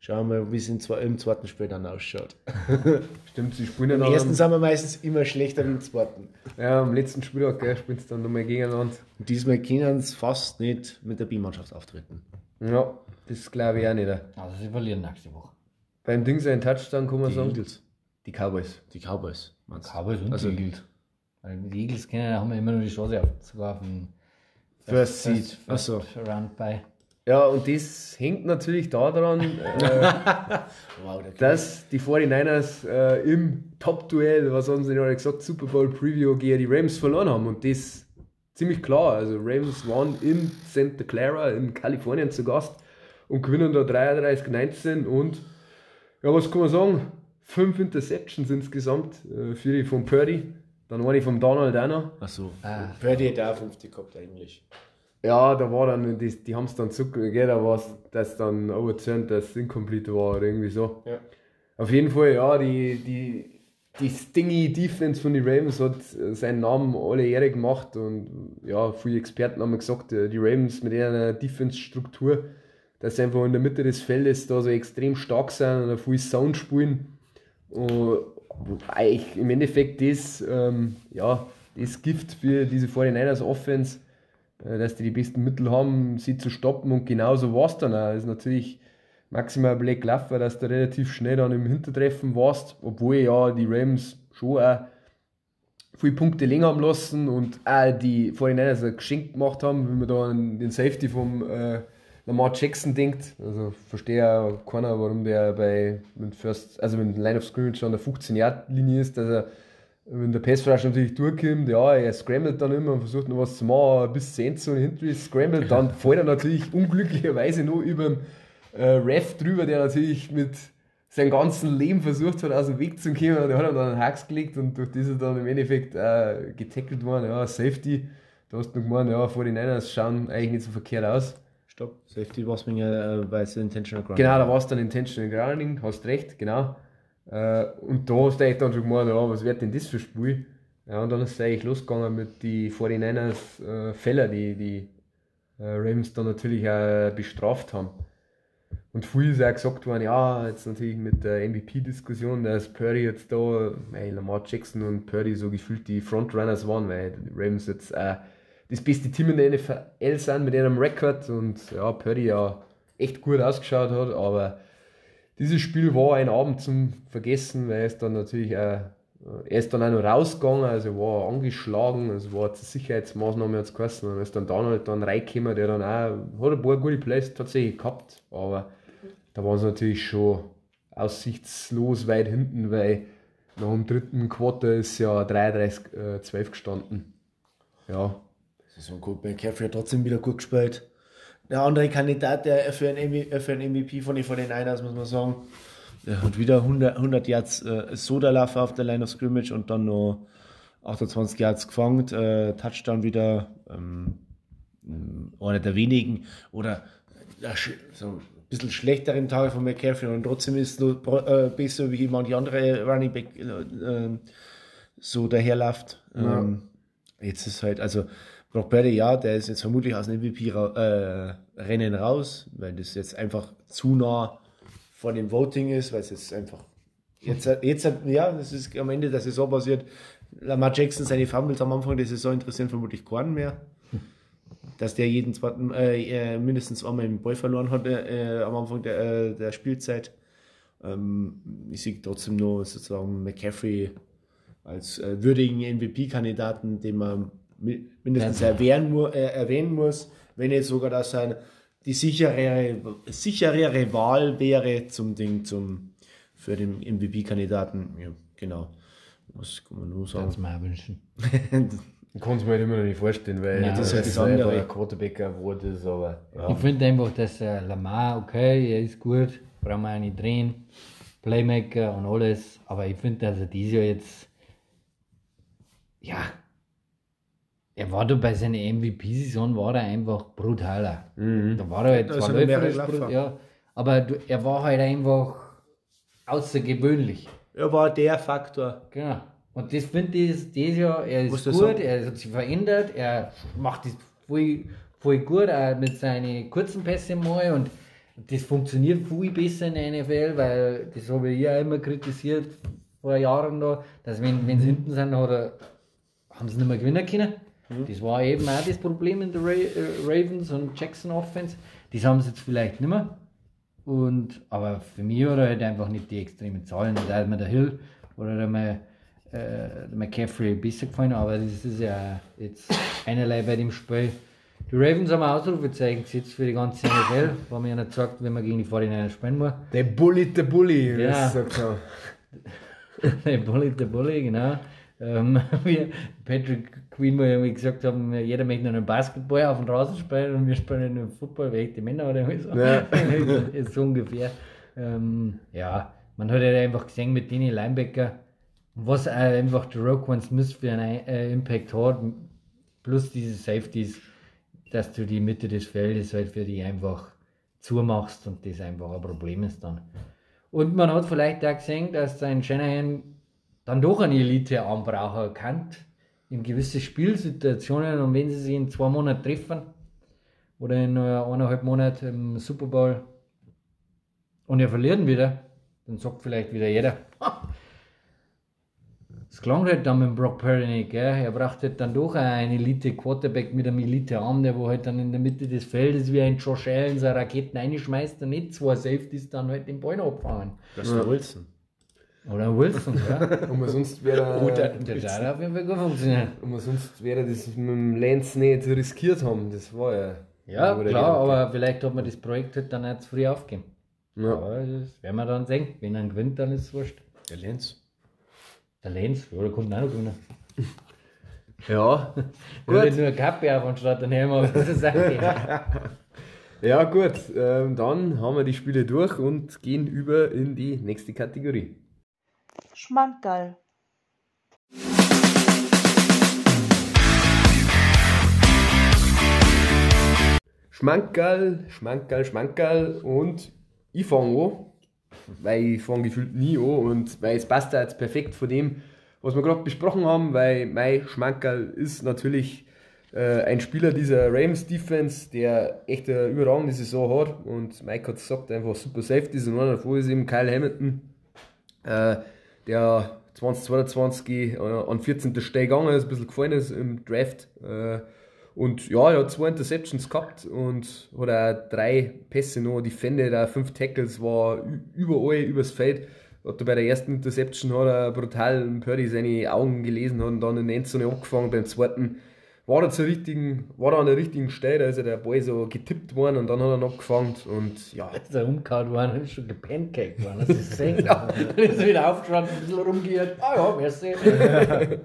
[0.00, 2.36] schauen wir mal, wie es im, zwe- im zweiten Spiel dann ausschaut.
[3.32, 6.28] Stimmt, sie spielen ja Im ersten sind wir meistens immer schlechter wie im zweiten.
[6.58, 8.94] ja, am letzten Spieltag, gell, spielen sie dann nochmal gegeneinander.
[9.18, 12.22] Und diesmal können sie fast nicht mit der B-Mannschaft auftreten.
[12.60, 12.96] Ja,
[13.28, 14.08] das glaube ich auch nicht.
[14.08, 15.48] Also sie verlieren nächste Woche.
[16.06, 17.48] Beim Ding sein Touchdown kann man Die sagen.
[17.50, 17.82] Eagles.
[18.26, 18.80] Die Cowboys.
[18.92, 19.54] Die Cowboys.
[19.66, 19.90] meinst?
[19.92, 20.82] Cowboys und Also- die Eagles.
[21.42, 24.08] Weil die Eagles kennen, haben wir immer nur die Chance auf, sogar auf den
[24.84, 25.36] First Seed.
[25.36, 26.00] First, Ach so.
[26.00, 26.82] First Round bei.
[27.28, 29.48] Ja, und das hängt natürlich daran, äh,
[31.04, 35.66] Wow, der dass die 49ers äh, im Top-Duell, was haben sie denn alle gesagt, Super
[35.66, 37.46] Bowl Preview gegen die Rams verloren haben.
[37.48, 38.06] Und das
[38.54, 39.14] ziemlich klar.
[39.14, 42.76] Also Rams waren in Santa Clara in Kalifornien zu Gast
[43.28, 45.38] und gewinnen da 33-19 und
[46.26, 47.00] ja, was kann man sagen?
[47.42, 49.14] Fünf Interceptions insgesamt.
[49.26, 50.42] Äh, vier von Purdy,
[50.88, 52.20] dann eine von Donald auch noch.
[52.20, 52.50] Achso.
[52.62, 52.88] Ah.
[53.00, 54.66] Purdy hätte auch 50 gehabt eigentlich.
[55.22, 58.70] Ja, da war dann, die, die haben es dann gell, da war es, dass dann
[58.70, 61.02] overturned, dass es incomplete war oder irgendwie so.
[61.04, 61.18] Ja.
[61.76, 63.60] Auf jeden Fall, ja, die, die,
[64.00, 68.90] die Stingy Defense von den Ravens hat äh, seinen Namen alle Ehre gemacht und ja,
[68.90, 72.46] viele Experten haben gesagt, äh, die Ravens mit ihrer Defense-Struktur,
[73.00, 76.18] dass sie einfach in der Mitte des Feldes da so extrem stark sind und viel
[76.18, 77.18] Sound spielen.
[77.70, 78.22] Und
[78.88, 83.98] eigentlich im Endeffekt das, ähm, ja, das Gift für diese 49ers Offense,
[84.64, 87.92] äh, dass die die besten Mittel haben, sie zu stoppen und genauso war es dann
[87.92, 88.12] auch.
[88.12, 88.80] Das ist natürlich
[89.30, 94.18] maximal Black gelaufen, dass du relativ schnell dann im Hintertreffen warst, obwohl ja die Rams
[94.32, 94.80] schon auch
[95.96, 100.08] viele Punkte länger haben lassen und auch die 49ers ein Geschenk gemacht haben, wenn man
[100.08, 101.80] da den Safety vom äh,
[102.26, 103.34] Lamar Jackson denkt.
[103.38, 107.92] Also verstehe ja keiner, warum der bei mit First, also mit Line of Scrimmage an
[107.92, 109.46] der 15-Yard-Linie ist, dass er
[110.08, 113.64] wenn der Passrush natürlich durchkommt, ja, er scrambled dann immer und versucht noch was zu
[113.64, 118.18] machen, bis zur Endzone hinten scrambled, dann fällt er natürlich unglücklicherweise nur über den
[118.72, 120.56] äh, Ref drüber, der natürlich mit
[121.08, 123.36] sein ganzes Leben versucht hat, aus dem Weg zu kommen.
[123.38, 125.94] Und der hat ihm dann einen Hacks gelegt und durch das ist dann im Endeffekt
[125.94, 127.28] äh, getackelt worden.
[127.28, 128.06] Ja, Safety.
[128.48, 131.34] Da hast du noch gemeint, ja, vor den Niners schauen eigentlich nicht so verkehrt aus.
[131.76, 134.78] Stopp, Safety war es mir, äh, weil es Intentional Grounding Genau, da war es dann
[134.78, 136.74] Intentional Grounding, hast recht, genau.
[137.30, 139.98] Äh, und da hast du eigentlich dann schon gemeint, ja, was wird denn das für
[139.98, 140.46] ein Spiel?
[140.86, 144.88] Ja, und dann ist es eigentlich losgegangen mit den 49ers äh, Fälle, die die
[145.58, 147.90] äh, Ravens dann natürlich auch bestraft haben.
[148.94, 153.30] Und früher ist auch gesagt worden, ja, jetzt natürlich mit der MVP-Diskussion, dass Purdy jetzt
[153.30, 157.92] da, weil Lamar Jackson und Purdy so gefühlt die Frontrunners waren, weil die Ravens jetzt
[157.92, 158.14] äh,
[158.68, 162.62] das beste Team in der NFL sind mit ihrem Rekord und ja, Purdy ja
[162.98, 164.58] echt gut ausgeschaut hat, aber
[165.38, 168.80] dieses Spiel war ein Abend zum Vergessen, weil es dann natürlich auch,
[169.44, 174.10] er ist dann auch noch rausgegangen, also war angeschlagen, also war zur Sicherheitsmaßnahme jetzt geheißen
[174.10, 177.78] und ist dann Donald dann reingekommen, der dann auch, hat ein paar gute Plays tatsächlich
[177.78, 178.70] gehabt, aber
[179.34, 180.44] da waren sie natürlich schon
[180.90, 183.02] aussichtslos weit hinten, weil
[183.56, 187.12] nach dem dritten Quarter ist ja 33-12 äh, gestanden.
[187.88, 188.16] Ja.
[188.76, 190.88] Saison gut, McCaffrey hat trotzdem wieder gut gespielt.
[191.48, 195.36] Der andere Kandidat der für ein, MVP von den 49ers, muss man sagen.
[196.04, 199.86] Der hat wieder 100, 100 Yards äh, Soda-Laffe auf der Line of Scrimmage und dann
[199.86, 200.26] noch
[200.84, 202.06] 28 Yards gefangen.
[202.12, 203.50] Äh, Touchdown wieder.
[203.70, 204.18] Ähm,
[205.40, 206.26] einer der wenigen.
[206.52, 206.84] Oder
[207.40, 207.48] äh,
[207.92, 212.84] so bisschen schlechteren Tage von McCaffrey und trotzdem ist es äh, besser wie manche andere
[212.84, 214.18] Running Back äh, äh,
[214.98, 216.00] so daherläuft.
[216.14, 216.38] Ja.
[216.38, 216.62] Ähm,
[217.20, 218.06] jetzt ist halt, also
[218.52, 223.52] Brock ja, der ist jetzt vermutlich aus dem MVP-Rennen äh, raus, weil das jetzt einfach
[223.68, 224.38] zu nah
[224.94, 226.64] vor dem Voting ist, weil es jetzt einfach
[227.20, 229.84] jetzt, jetzt ja, das ist am Ende der Saison passiert.
[230.40, 233.60] Lamar Jackson, seine Fumbles am Anfang der Saison interessieren vermutlich keinen mehr
[234.78, 238.82] dass der jeden zweiten, äh, äh, mindestens einmal den Ball verloren hat äh, am Anfang
[238.82, 240.12] der, äh, der Spielzeit.
[240.82, 241.40] Ähm,
[241.70, 243.92] ich sehe trotzdem nur sozusagen McCaffrey
[244.64, 248.48] als äh, würdigen MVP-Kandidaten, den man mindestens ja.
[248.48, 251.34] erwähnen, äh, erwähnen muss, wenn jetzt sogar das ein,
[251.84, 255.94] die sicherere, sicherere Wahl wäre zum Ding, zum,
[256.34, 257.96] für den MVP-Kandidaten.
[258.00, 258.68] Ja, genau.
[259.34, 260.24] Was kann man nur sagen?
[260.24, 261.02] Kannst du mir wünschen.
[262.16, 264.40] Ich kann es mir halt immer noch nicht vorstellen, weil Nein, das, das ist ein
[264.40, 266.22] andere Quarterback geworden ist, aber.
[266.34, 266.48] Ja.
[266.48, 270.66] Ich finde einfach, dass äh, Lamar, okay, er ist gut, brauchen wir auch nicht drehen,
[271.20, 274.28] Playmaker und alles, aber ich finde, dass er dieses Jahr jetzt,
[276.00, 276.16] ja,
[277.76, 281.12] er war da bei seiner MVP-Saison, war er einfach brutaler.
[281.16, 281.58] Mhm.
[281.58, 282.76] Da war er halt zwar läuferisch,
[283.10, 283.36] ja,
[283.74, 285.36] aber du, er war halt einfach
[286.24, 287.28] außergewöhnlich.
[287.52, 288.80] Er war der Faktor.
[288.90, 289.20] Genau.
[289.52, 293.84] Und das finde ich dieses Jahr, er ist gut, er hat sich verändert, er macht
[293.84, 293.96] das
[294.26, 294.64] voll,
[294.98, 297.70] voll gut, auch mit seinen kurzen Pässen mal und
[298.16, 302.46] das funktioniert viel besser in der NFL, weil das habe ich ja immer kritisiert
[303.02, 305.52] vor Jahren da, dass wenn, wenn sie hinten sind, hat er,
[306.30, 307.34] haben sie nicht mehr gewinnen können.
[307.68, 307.86] Mhm.
[307.86, 309.68] Das war eben auch das Problem in der Ra äh,
[310.04, 311.56] Ravens und Jackson Offense.
[311.92, 313.16] Das haben sie jetzt vielleicht nicht mehr.
[313.84, 316.96] Und, aber für mich hat er halt einfach nicht die extremen Zahlen.
[317.08, 317.78] Da hat mir der Hill
[318.16, 318.80] oder der
[319.32, 322.72] äh, McCaffrey besser gefallen, aber das ist ja jetzt
[323.04, 324.10] einerlei bei dem Spiel.
[324.70, 328.32] Die Ravens haben ein Ausrufezeichen gesetzt für die ganze NFL, weil ja nicht sagt, wenn
[328.32, 329.52] man gegen die 49 spielen muss.
[329.72, 331.32] Der Bully, der Bully, ja.
[333.24, 334.58] der Bully, der Bully, genau.
[335.00, 335.92] Ähm, wie
[336.24, 340.34] Patrick Queen mal irgendwie gesagt haben, jeder möchte nur einen Basketball auf dem Rasen spielen
[340.34, 342.56] und wir spielen nur Football, weil echte Männer oder so.
[342.56, 342.86] Ja.
[343.70, 344.30] so ungefähr.
[344.76, 348.12] Ähm, ja, man hat ja einfach gesehen mit denen Linebacker,
[348.74, 352.00] was einfach der Roquan Smith für einen äh, Impact hat,
[352.82, 354.00] plus diese Safeties,
[354.70, 357.08] dass du die Mitte des Feldes halt für die einfach
[357.60, 359.82] zumachst und das einfach ein Problem ist dann.
[360.50, 363.02] Und man hat vielleicht auch gesehen, dass sein Shanahan
[363.66, 365.84] dann doch eine Elite-Armbraucher erkannt
[366.30, 369.62] in gewisse Spielsituationen und wenn sie sich in zwei Monaten treffen
[370.58, 373.00] oder in eineinhalb Monaten im Super Bowl
[374.46, 375.44] und er verlieren wieder,
[375.86, 376.96] dann sagt vielleicht wieder jeder,
[379.30, 381.14] es klang halt dann mit Brock Purdy nicht, gell?
[381.24, 385.10] Er braucht halt dann doch einen Elite-Quarterback mit einem Elite-Arm, der wo halt dann in
[385.10, 389.28] der Mitte des Feldes wie ein Josh Allen seine Raketen einschmeißt und nicht zwei Safeties
[389.28, 390.52] dann halt den Ball abfangen.
[390.74, 391.06] Das ist ja.
[391.06, 391.46] Wilson.
[392.32, 393.48] Oder Wilson, ja.
[393.50, 396.28] Und sonst wäre Oder- Der auf jeden Fall gut funktionieren.
[396.42, 399.50] und sonst wäre das mit dem Lance nicht riskiert haben.
[399.52, 400.14] Das war ja.
[400.48, 401.06] Ja, klar, Gedanke.
[401.06, 403.64] aber vielleicht hat man das Projekt halt dann nicht zu früh aufgeben.
[404.16, 404.32] Ja.
[404.34, 405.68] Aber das werden wir dann sehen.
[405.80, 406.98] Wenn er gewinnt, dann ist es wurscht.
[407.30, 407.82] Der Lenz.
[408.84, 410.14] Der Lenz, ja, der kommt auch noch gewinnen.
[411.68, 412.12] Ja,
[412.66, 412.82] Gut.
[412.82, 412.96] gut.
[412.96, 414.52] nur eine Kappe auf anstatt einen Helm auf.
[414.52, 414.82] Das ist.
[416.62, 417.12] Ja, gut.
[417.34, 421.74] Ähm, dann haben wir die Spiele durch und gehen über in die nächste Kategorie.
[422.78, 423.56] Schmankerl.
[430.70, 433.50] Schmankerl, Schmankerl, Schmankerl und
[433.94, 434.66] ich fange an,
[435.40, 438.82] weil ich fange gefühlt nie an und weil es passt da jetzt perfekt von dem,
[439.22, 442.66] was wir gerade besprochen haben, weil mein Schmankerl ist natürlich
[443.14, 448.16] äh, ein Spieler dieser Rams Defense, der echt eine überragende Saison hat und Mike hat
[448.16, 451.00] es gesagt, einfach super Safety und einer davor ist eben Kyle Hamilton,
[451.84, 452.16] äh,
[452.66, 455.38] der 2022 äh, an 14.
[455.40, 457.48] Stelle gegangen ist, ein bisschen gefallen ist im Draft.
[457.62, 458.00] Äh,
[458.54, 463.48] und ja, er hat zwei Interceptions gehabt und hat auch drei Pässe noch defended, auch
[463.48, 464.62] fünf Tackles, war
[464.94, 466.08] überall übers Feld.
[466.42, 470.40] Hat er bei der ersten Interception hat er brutal Purdy seine Augen gelesen hat und
[470.40, 471.50] dann in Endzone abgefangen.
[471.50, 472.16] Beim zweiten
[472.66, 475.40] war er, zur richtigen, war er an der richtigen Stelle, da ist ja der Ball
[475.40, 479.12] so getippt worden und dann hat er ihn abgefangen und ja, Ist er umgehauen worden
[479.12, 480.40] und ist schon gepancaked worden.
[480.40, 481.04] Das ist gesehen.
[481.04, 483.36] Dann ist er wieder aufgestanden, ein bisschen rumgehört.
[483.40, 484.14] Ah ja, merci.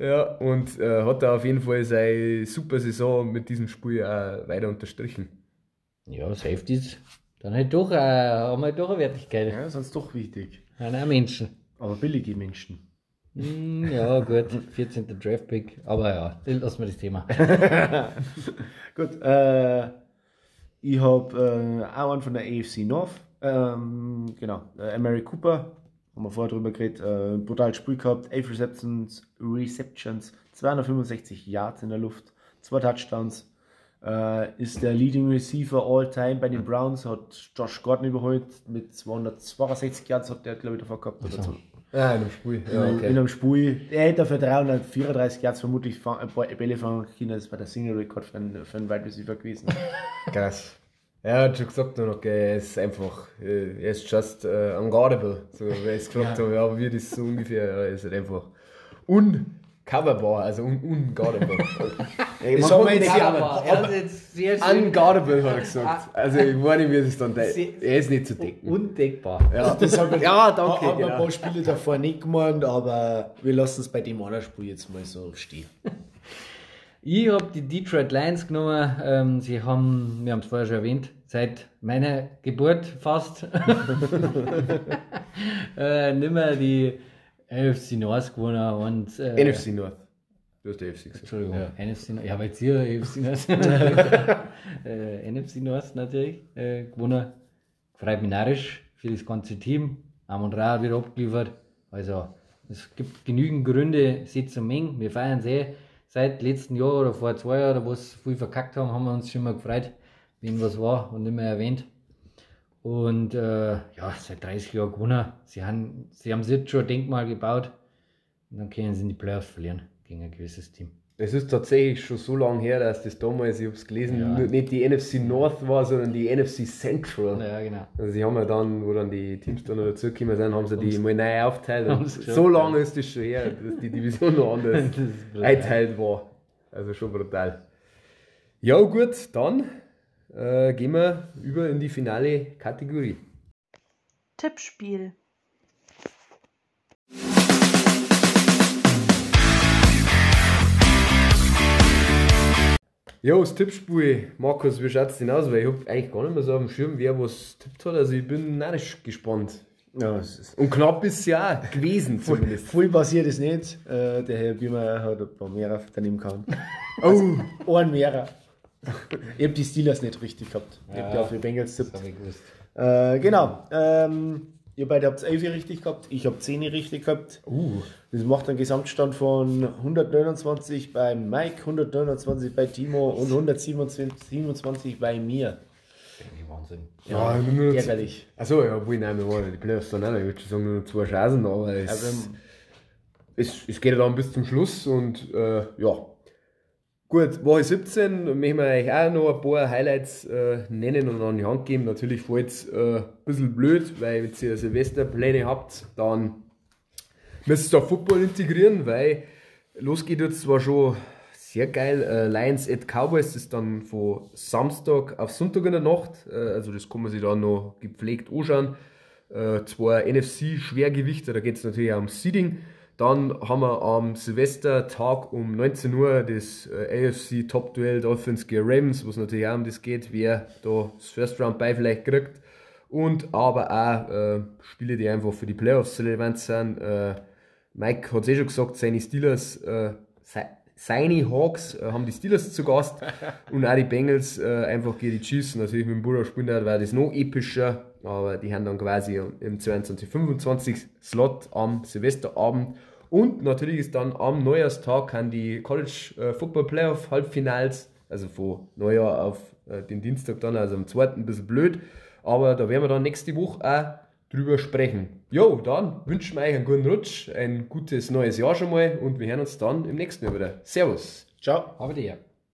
[0.00, 4.48] Ja, und äh, hat er auf jeden Fall seine super Saison mit diesem Spiel auch
[4.48, 5.28] weiter unterstrichen.
[6.06, 6.96] Ja, Safeties.
[7.40, 9.52] Dann halt doch, äh, haben wir doch eine Wertigkeit.
[9.52, 10.62] Ja, sonst doch wichtig.
[10.78, 11.50] Sind auch Menschen.
[11.78, 12.89] Aber billige Menschen.
[13.34, 14.46] Hm, ja, gut.
[14.72, 15.18] 14.
[15.20, 15.80] Draftpick.
[15.84, 17.26] Aber ja, lassen wir das Thema.
[18.96, 19.88] Gut, äh,
[20.82, 23.12] ich habe äh, auch einen von der AFC North.
[23.40, 25.72] Ähm, genau, äh, Mary Cooper,
[26.14, 31.88] haben wir vorher drüber geredet, äh, brutal Spiel gehabt, 11 Receptions, Receptions, 265 Yards in
[31.88, 33.46] der Luft, zwei Touchdowns.
[34.02, 38.94] Äh, ist der Leading Receiver all time bei den Browns, hat Josh Gordon überholt mit
[38.94, 41.24] 262 Yards, hat der glaube ich davor gehabt.
[41.24, 41.56] Oder so.
[41.92, 42.62] Ah, in dem Spiel.
[42.72, 43.06] Ja, In okay.
[43.06, 47.50] einem Spiel, er hätte für 334 Yards vermutlich fang- ein paar Bälle fangen können, das
[47.50, 49.66] war der Single-Rekord für einen, für einen Wide Receiver gewesen.
[50.32, 50.76] Krass.
[51.22, 55.42] Er hat schon gesagt, noch, okay, er ist einfach, äh, er ist just uh, unguardable.
[55.52, 58.44] So, ich es gefragt habe, ja, wie das so ungefähr, ja, er ist halt einfach
[59.86, 61.58] uncoverbar, also un unguardable.
[62.44, 66.08] Ey, hat kann man nicht- unguardable, hat er gesagt.
[66.14, 68.68] Also, ich meine, wie es dann, er ist nicht zu decken.
[68.68, 69.40] undeckbar.
[69.54, 70.86] Ja, Das haben wir, ja danke.
[70.86, 74.44] haben wir ein paar Spiele davor nicht gemeint, aber wir lassen es bei dem anderen
[74.44, 75.66] Spiel jetzt mal so stehen.
[77.02, 78.94] Ich habe die Detroit Lions genommen.
[79.02, 83.46] Ähm, sie haben, wir haben es vorher schon erwähnt, seit meiner Geburt fast
[85.78, 86.98] äh, nicht mehr die
[87.50, 88.74] NFC North gewonnen.
[88.74, 89.96] Und, äh, NFC North.
[90.62, 91.20] Du hast die NFC gesagt.
[91.20, 91.72] Entschuldigung, Ja.
[91.84, 92.26] NFC North.
[92.26, 93.48] Ja, aber jetzt hier NFC North.
[94.84, 97.32] äh, NFC North natürlich äh, gewonnen.
[97.94, 99.98] Freut mich narrisch für das ganze Team.
[100.26, 101.52] Amon Ra wieder abgeliefert.
[101.90, 102.28] Also,
[102.68, 105.00] es gibt genügend Gründe, sie zu mengen.
[105.00, 105.74] Wir feiern sehr.
[106.06, 109.30] Seit letzten Jahr oder vor zwei Jahren, wo sie viel verkackt haben, haben wir uns
[109.30, 109.92] schon mal gefreut,
[110.40, 111.84] wenn was war und nicht mehr erwähnt.
[112.82, 115.26] Und äh, ja, seit 30 Jahren gewonnen.
[115.44, 117.70] Sie haben, sie haben sich jetzt schon ein Denkmal gebaut.
[118.50, 120.90] Und dann können sie in die Playoffs verlieren gegen ein gewisses Team.
[121.18, 124.38] Es ist tatsächlich schon so lange her, dass das damals, ich habe es gelesen, Ja.
[124.38, 127.38] nicht die NFC North war, sondern die NFC Central.
[127.46, 127.86] Ja, genau.
[127.98, 130.78] Also sie haben ja dann, wo dann die Teams dann noch dazugekommen sind, haben sie
[130.78, 131.86] die mal neu aufteilt.
[132.08, 134.84] So lange ist das schon her, dass die Division noch anders
[135.42, 136.30] eingeteilt war.
[136.72, 137.62] Also schon brutal.
[138.62, 139.64] Ja gut, dann
[140.34, 143.16] äh, gehen wir über in die finale Kategorie.
[144.36, 145.12] Tippspiel.
[153.22, 155.50] Ja, das Tippspiel, Markus, wie schaut es denn aus?
[155.50, 157.94] Weil ich habe eigentlich gar nicht mehr so auf dem Schirm, wer was tippt hat.
[157.94, 159.62] Also ich bin narrisch gespannt.
[159.92, 162.66] Ja, es ist Und knapp ist es ja auch gewesen voll, zumindest.
[162.68, 163.78] voll passiert ist nicht.
[163.86, 166.44] Äh, der Herr Biemer hat ein paar mehr daneben gehauen.
[167.66, 168.28] Oh, Ein mehrer.
[169.36, 170.80] Ich habe die Steelers nicht richtig gehabt.
[170.92, 171.92] Ich habe ja für die Bengals tippt.
[172.74, 173.64] Äh, genau.
[173.70, 177.42] Ähm, ihr beide habt 11 richtig gehabt, ich habe 10 richtig gehabt.
[177.46, 184.98] uh, Das macht einen Gesamtstand von 129 bei Mike, 129 bei Timo und 127 27
[184.98, 185.58] bei mir.
[186.50, 186.88] Wahnsinn.
[187.04, 188.26] Ja, nur noch ärgerlich.
[188.36, 190.18] Achso, ja, obwohl, nein, wir waren die Playoffs dann auch noch.
[190.18, 192.12] Ich würde schon sagen, nur noch zwei Chancen, aber es, Aber,
[193.36, 196.06] es, es geht ja dann bis zum Schluss und äh, ja.
[197.10, 201.38] Gut, Woche 17 möchten wir euch auch noch ein paar Highlights äh, nennen und an
[201.38, 201.84] die Hand geben.
[201.84, 206.44] Natürlich fällt es äh, ein bisschen blöd, weil wenn ihr Silvesterpläne habt, dann
[207.46, 209.24] müsst ihr da Football integrieren, weil
[209.74, 210.98] los geht jetzt zwar schon
[211.32, 212.00] sehr geil.
[212.04, 216.12] Äh, Lions at Cowboys ist dann von Samstag auf Sonntag in der Nacht.
[216.30, 218.76] Äh, also das kann man sich dann noch gepflegt anschauen.
[219.30, 222.58] Äh, zwei NFC-Schwergewichte, da geht es natürlich auch um Seeding.
[223.00, 229.06] Dann haben wir am Silvestertag um 19 Uhr das äh, AFC Top-Duell Dolphins gegen Ravens,
[229.06, 232.42] wo es natürlich auch um das geht, wer da das First Round bei vielleicht kriegt.
[232.90, 236.76] Und aber auch äh, Spiele, die einfach für die Playoffs relevant sind.
[236.76, 237.14] Äh,
[237.72, 239.94] Mike hat es eh schon gesagt, seine Steelers, äh,
[240.76, 242.96] seine Hawks äh, haben die Steelers zu Gast
[243.50, 245.54] und auch die Bengals einfach gegen die Chiefs.
[245.54, 249.58] Natürlich mit dem Bruder spielen, wäre das noch epischer, aber die haben dann quasi im
[249.58, 252.76] 22, 25 Slot am Silvesterabend
[253.10, 258.68] und natürlich ist dann am Neujahrstag kann die College äh, Football Playoff Halbfinals, also von
[258.76, 259.38] Neujahr auf
[259.68, 261.14] äh, den Dienstag dann, also am 2.
[261.14, 261.80] ein bisschen blöd.
[262.22, 265.24] Aber da werden wir dann nächste Woche auch drüber sprechen.
[265.30, 269.18] Jo, dann wünschen wir euch einen guten Rutsch, ein gutes neues Jahr schon mal und
[269.18, 270.60] wir hören uns dann im nächsten Jahr wieder.
[270.62, 271.26] Servus.
[271.40, 271.74] Ciao.
[271.78, 272.29] Aber der.